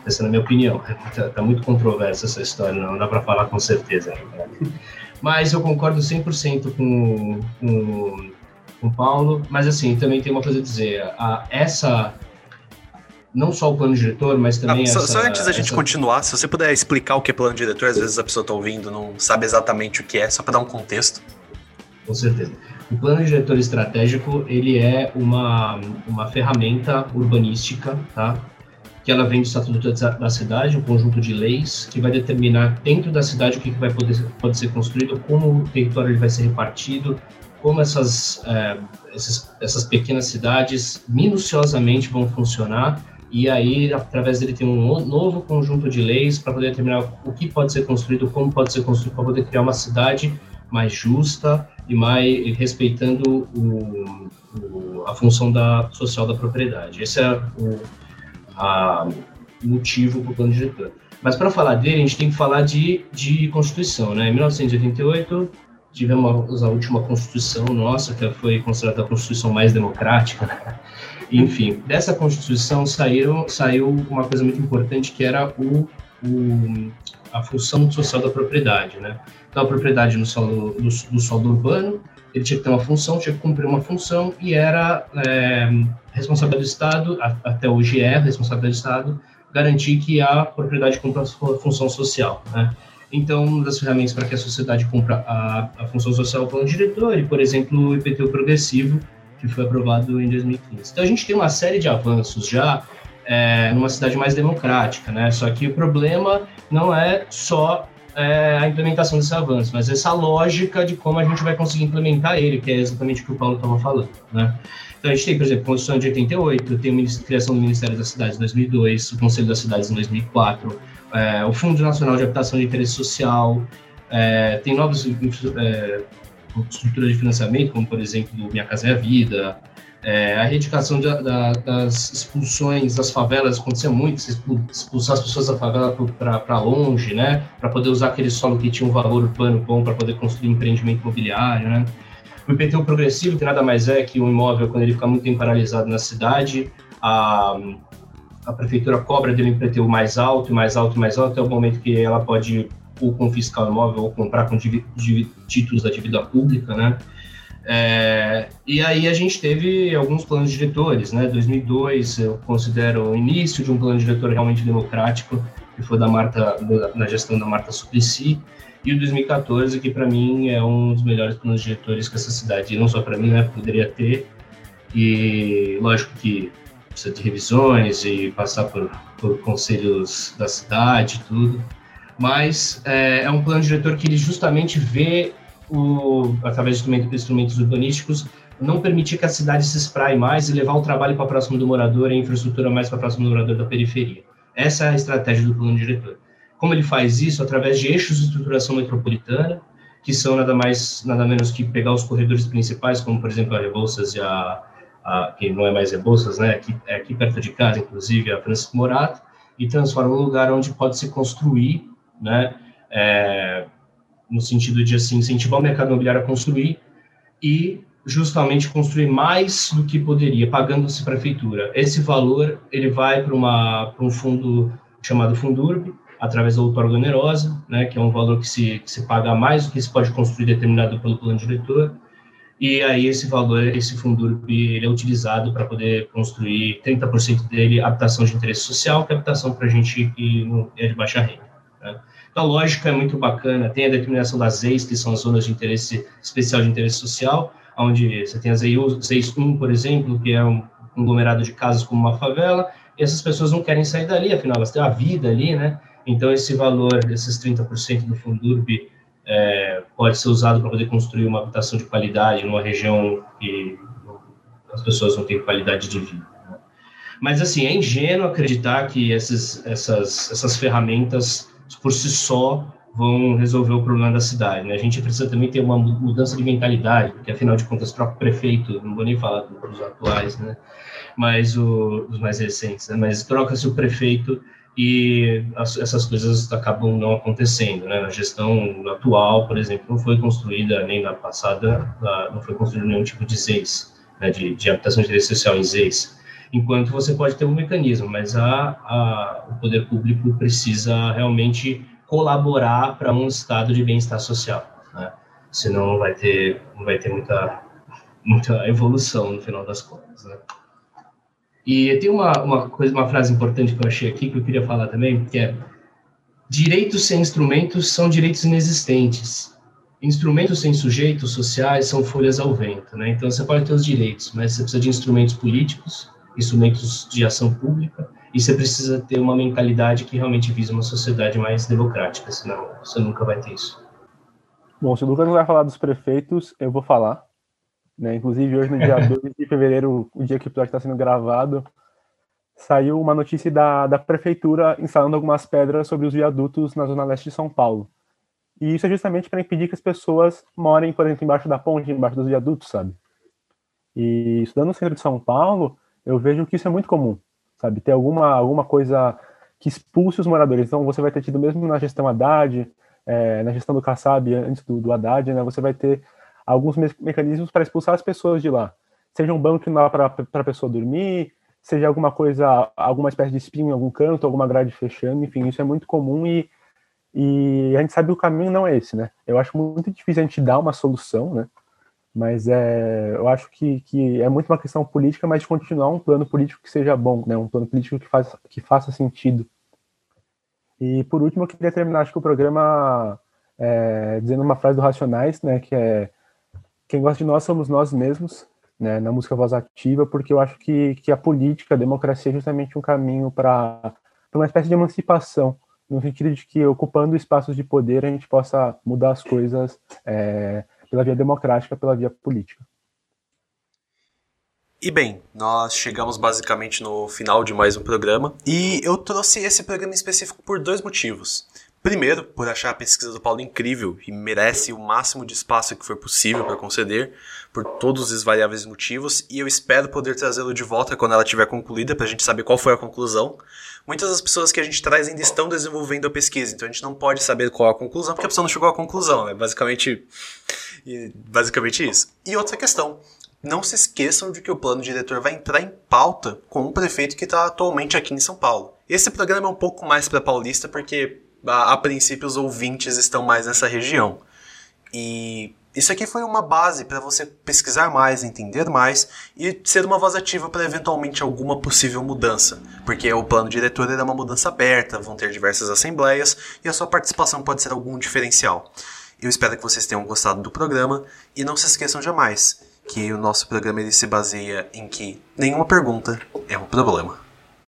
[0.07, 0.81] Essa é a minha opinião.
[1.15, 4.15] Tá, tá muito controversa essa história, não dá para falar com certeza.
[4.33, 4.71] Né?
[5.23, 8.31] Mas eu concordo 100% com, com
[8.85, 11.03] com Paulo, mas assim, também tem uma coisa a dizer.
[11.19, 12.13] A, essa.
[13.35, 14.85] Não só o plano diretor, mas também.
[14.85, 15.53] Ah, só, essa, só antes da essa...
[15.55, 18.43] gente continuar, se você puder explicar o que é plano diretor, às vezes a pessoa
[18.43, 21.21] está ouvindo não sabe exatamente o que é, só para dar um contexto.
[22.07, 22.53] Com certeza.
[22.93, 28.37] O plano diretor estratégico ele é uma, uma ferramenta urbanística, tá?
[29.03, 33.13] que ela vem do Estatuto da Cidade, um conjunto de leis que vai determinar dentro
[33.13, 36.45] da cidade o que vai poder pode ser construído, como o território ele vai ser
[36.45, 37.21] repartido,
[37.65, 38.77] como essas, é,
[39.15, 43.03] essas, essas pequenas cidades minuciosamente vão funcionar
[43.33, 47.49] e aí, através dele, tem um novo conjunto de leis para poder determinar o que
[47.49, 50.39] pode ser construído, como pode ser construído, para poder criar uma cidade
[50.71, 54.29] mais justa e mais respeitando o,
[54.61, 57.03] o, a função da, social da propriedade.
[57.03, 57.81] Esse é o
[58.57, 59.09] a,
[59.63, 60.93] motivo para o plano diretor.
[61.23, 64.15] Mas para falar dele, a gente tem que falar de, de Constituição.
[64.15, 64.29] Né?
[64.29, 65.51] Em 1988,
[65.95, 70.45] tivemos a última Constituição nossa, que foi considerada a Constituição mais democrática.
[70.45, 70.79] Né?
[71.31, 75.89] Enfim, dessa Constituição saiu, saiu uma coisa muito importante, que era o,
[76.23, 76.93] o
[77.33, 78.99] a função social da propriedade.
[79.01, 79.19] Né?
[79.51, 82.01] Então, a propriedade no solo, no, no solo urbano,
[82.33, 86.63] ele tinha que ter uma função, tinha que cumprir uma função, e era é, do
[86.63, 89.21] Estado, a, até hoje é responsabilidade do Estado,
[89.53, 92.43] garantir que a propriedade cumpra a sua função social.
[92.53, 92.71] Né?
[93.15, 96.49] Então, uma das ferramentas para que a sociedade cumpra a, a função social é o
[96.49, 98.99] plano diretor e, por exemplo, o IPTU progressivo,
[99.39, 100.91] que foi aprovado em 2015.
[100.93, 102.83] Então, a gente tem uma série de avanços já
[103.25, 105.31] é, numa cidade mais democrática, né?
[105.31, 110.85] Só que o problema não é só é, a implementação desse avanço, mas essa lógica
[110.85, 113.55] de como a gente vai conseguir implementar ele, que é exatamente o que o Paulo
[113.55, 114.59] estava falando, né?
[114.99, 117.97] Então a gente tem, por exemplo, a Constituição de 88, tem a criação do Ministério
[117.97, 120.81] das Cidades em 2002, o Conselho das Cidades em 2004,
[121.15, 123.63] é, o Fundo Nacional de Habitação de Interesse Social,
[124.11, 126.01] é, tem novas é,
[126.69, 129.57] estruturas de financiamento, como por exemplo Minha Casa é a Vida,
[130.03, 134.19] é, a erradicação de, da, das expulsões das favelas acontecia muito,
[134.71, 138.89] expulsar as pessoas da favela para longe, né, para poder usar aquele solo que tinha
[138.89, 141.85] um valor urbano bom para poder construir empreendimento imobiliário, né.
[142.47, 145.39] O IPTU progressivo, que nada mais é que um imóvel quando ele fica muito tempo
[145.39, 147.57] paralisado na cidade, a,
[148.47, 151.81] a prefeitura cobra dele um IPTU mais alto, mais alto, mais alto, até o momento
[151.81, 152.69] que ela pode
[153.01, 156.99] ou confiscar o imóvel ou comprar com títulos da dívida pública, né.
[157.67, 161.27] É, e aí a gente teve alguns planos diretores, né?
[161.27, 165.43] 2002 eu considero o início de um plano diretor realmente democrático,
[165.75, 166.57] que foi da Marta,
[166.95, 168.39] na gestão da Marta Suplicy,
[168.85, 172.79] e o 2014 que para mim é um dos melhores planos diretores que essa cidade,
[172.79, 174.27] não só para mim, né, poderia ter.
[174.95, 176.53] E lógico que
[176.95, 181.63] precisa de revisões e passar por, por conselhos da cidade, tudo.
[182.19, 185.33] Mas é, é um plano diretor que ele justamente vê
[185.69, 188.27] o, através de instrumentos urbanísticos,
[188.61, 191.67] não permitir que a cidade se espraie mais e levar o trabalho para próximo do
[191.67, 194.23] morador e a infraestrutura mais para próximo do morador da periferia.
[194.55, 196.19] Essa é a estratégia do plano diretor.
[196.57, 197.43] Como ele faz isso?
[197.43, 199.61] Através de eixos de estruturação metropolitana,
[200.05, 203.61] que são nada mais, nada menos que pegar os corredores principais, como por exemplo a
[203.61, 204.63] Rebouças e a,
[205.05, 208.41] a que não é mais Rebouças, né, aqui, é aqui perto de casa, inclusive a
[208.41, 209.21] Francisco Morato,
[209.59, 211.89] e transforma um lugar onde pode se construir,
[212.21, 212.55] né,
[212.91, 213.67] é,
[214.31, 216.79] no sentido de assim, incentivar o mercado imobiliário a construir
[217.43, 221.71] e justamente construir mais do que poderia, pagando-se prefeitura.
[221.75, 227.99] Esse valor ele vai para um fundo chamado Fundurb, através da outorga onerosa, né, que
[227.99, 230.99] é um valor que se, que se paga mais do que se pode construir determinado
[231.01, 231.95] pelo plano diretor,
[232.65, 238.25] e aí esse valor, esse Fundurb, ele é utilizado para poder construir 30% dele habitação
[238.25, 240.49] de interesse social, que é habitação para gente que
[240.79, 241.43] é de baixa renda.
[241.83, 242.01] Né?
[242.31, 243.69] Então, a lógica é muito bacana.
[243.69, 247.53] Tem a determinação das EIs, que são as zonas de interesse especial de interesse social,
[247.77, 250.63] onde você tem as EIs 1, por exemplo, que é um
[250.95, 254.71] conglomerado de casas como uma favela, e essas pessoas não querem sair dali, afinal, elas
[254.71, 255.79] têm a vida ali, né?
[256.07, 258.89] Então, esse valor desses 30% do Fundurb
[259.27, 263.79] é, pode ser usado para poder construir uma habitação de qualidade numa região que
[264.73, 266.27] as pessoas não têm qualidade de vida.
[266.51, 266.57] Né?
[267.21, 271.51] Mas, assim, é ingênuo acreditar que essas, essas, essas ferramentas
[271.81, 274.69] por si só vão resolver o problema da cidade.
[274.69, 274.75] Né?
[274.75, 278.19] A gente precisa também ter uma mudança de mentalidade, porque afinal de contas o próprio
[278.19, 280.57] prefeito, não vou nem falar dos atuais, né?
[281.17, 282.97] mas o, os mais recentes, né?
[282.97, 284.41] mas troca-se o prefeito
[284.77, 287.87] e as, essas coisas acabam não acontecendo.
[287.87, 288.01] Né?
[288.01, 291.95] A gestão atual, por exemplo, não foi construída, nem na passada,
[292.33, 294.31] não foi construído nenhum tipo de ZEIS, né?
[294.31, 296.15] de, de habitação de direito social em ZEIS
[296.55, 302.97] enquanto você pode ter um mecanismo, mas a, a, o poder público precisa realmente colaborar
[302.97, 304.65] para um estado de bem-estar social,
[304.95, 305.13] né?
[305.51, 307.61] senão não vai ter, não vai ter muita,
[308.25, 310.25] muita evolução no final das contas.
[310.25, 310.37] Né?
[311.67, 314.67] E tem uma, uma, coisa, uma frase importante que eu achei aqui que eu queria
[314.67, 315.55] falar também, que é
[316.49, 319.55] direitos sem instrumentos são direitos inexistentes.
[320.03, 323.11] Instrumentos sem sujeitos sociais são folhas ao vento, né?
[323.11, 327.53] Então você pode ter os direitos, mas você precisa de instrumentos políticos instrumentos de ação
[327.55, 332.69] pública, e você precisa ter uma mentalidade que realmente visa uma sociedade mais democrática, senão
[332.83, 333.83] você nunca vai ter isso.
[334.81, 337.24] Bom, se o Lucas não vai falar dos prefeitos, eu vou falar.
[337.99, 338.17] Né?
[338.17, 341.65] Inclusive, hoje, no dia 2 de fevereiro, o dia que o episódio está sendo gravado,
[342.57, 347.25] saiu uma notícia da, da prefeitura instalando algumas pedras sobre os viadutos na zona leste
[347.25, 347.89] de São Paulo.
[348.61, 351.91] E isso é justamente para impedir que as pessoas morem, por exemplo, embaixo da ponte,
[351.91, 352.95] embaixo dos viadutos, sabe?
[353.97, 355.77] E estudando no centro de São Paulo,
[356.07, 357.19] eu vejo que isso é muito comum,
[357.61, 357.81] sabe?
[357.81, 359.19] Ter alguma, alguma coisa
[359.59, 360.67] que expulse os moradores.
[360.67, 362.71] Então, você vai ter tido, mesmo na gestão Haddad,
[363.07, 366.03] é, na gestão do Kassab, antes do, do Haddad, né, você vai ter
[366.47, 368.75] alguns me mecanismos para expulsar as pessoas de lá.
[369.17, 371.33] Seja um banco que não dá para a pessoa dormir,
[371.63, 375.61] seja alguma coisa, alguma espécie de espinho em algum canto, alguma grade fechando, enfim, isso
[375.61, 376.51] é muito comum e,
[377.15, 379.11] e a gente sabe que o caminho não é esse, né?
[379.27, 381.49] Eu acho muito difícil a gente dar uma solução, né?
[382.15, 385.99] Mas é, eu acho que, que é muito uma questão política, mas de continuar um
[385.99, 387.37] plano político que seja bom, né?
[387.37, 389.45] um plano político que, faz, que faça sentido.
[390.81, 393.19] E por último, eu queria terminar acho que o programa
[393.59, 396.11] é, dizendo uma frase do Racionais, né, que é
[396.89, 398.47] quem gosta de nós somos nós mesmos,
[398.79, 402.35] né, na música voz ativa, porque eu acho que, que a política, a democracia é
[402.35, 403.95] justamente um caminho para
[404.35, 405.59] uma espécie de emancipação,
[405.89, 410.65] no sentido de que ocupando espaços de poder a gente possa mudar as coisas é,
[410.91, 412.65] pela via democrática, pela via política.
[414.83, 419.65] E bem, nós chegamos basicamente no final de mais um programa e eu trouxe esse
[419.65, 421.47] programa específico por dois motivos.
[421.85, 425.85] Primeiro, por achar a pesquisa do Paulo incrível e merece o máximo de espaço que
[425.85, 427.13] for possível para conceder,
[427.53, 431.45] por todos os variáveis motivos, e eu espero poder trazê-lo de volta quando ela estiver
[431.45, 433.37] concluída, para a gente saber qual foi a conclusão.
[433.87, 436.83] Muitas das pessoas que a gente traz ainda estão desenvolvendo a pesquisa, então a gente
[436.83, 439.39] não pode saber qual a conclusão, porque a pessoa não chegou à conclusão, é né?
[439.39, 440.09] basicamente,
[441.15, 442.09] basicamente isso.
[442.25, 442.99] E outra questão,
[443.43, 447.15] não se esqueçam de que o plano diretor vai entrar em pauta com o prefeito
[447.15, 448.73] que está atualmente aqui em São Paulo.
[448.89, 453.23] Esse programa é um pouco mais para paulista porque a, a, princípio os ouvintes estão
[453.23, 454.19] mais nessa região.
[454.93, 459.99] E isso aqui foi uma base para você pesquisar mais, entender mais e ser uma
[459.99, 465.01] voz ativa para eventualmente alguma possível mudança, porque o plano diretor é uma mudança aberta,
[465.01, 468.73] vão ter diversas assembleias e a sua participação pode ser algum diferencial.
[469.21, 473.19] Eu espero que vocês tenham gostado do programa e não se esqueçam jamais que o
[473.19, 477.24] nosso programa ele se baseia em que nenhuma pergunta é um problema.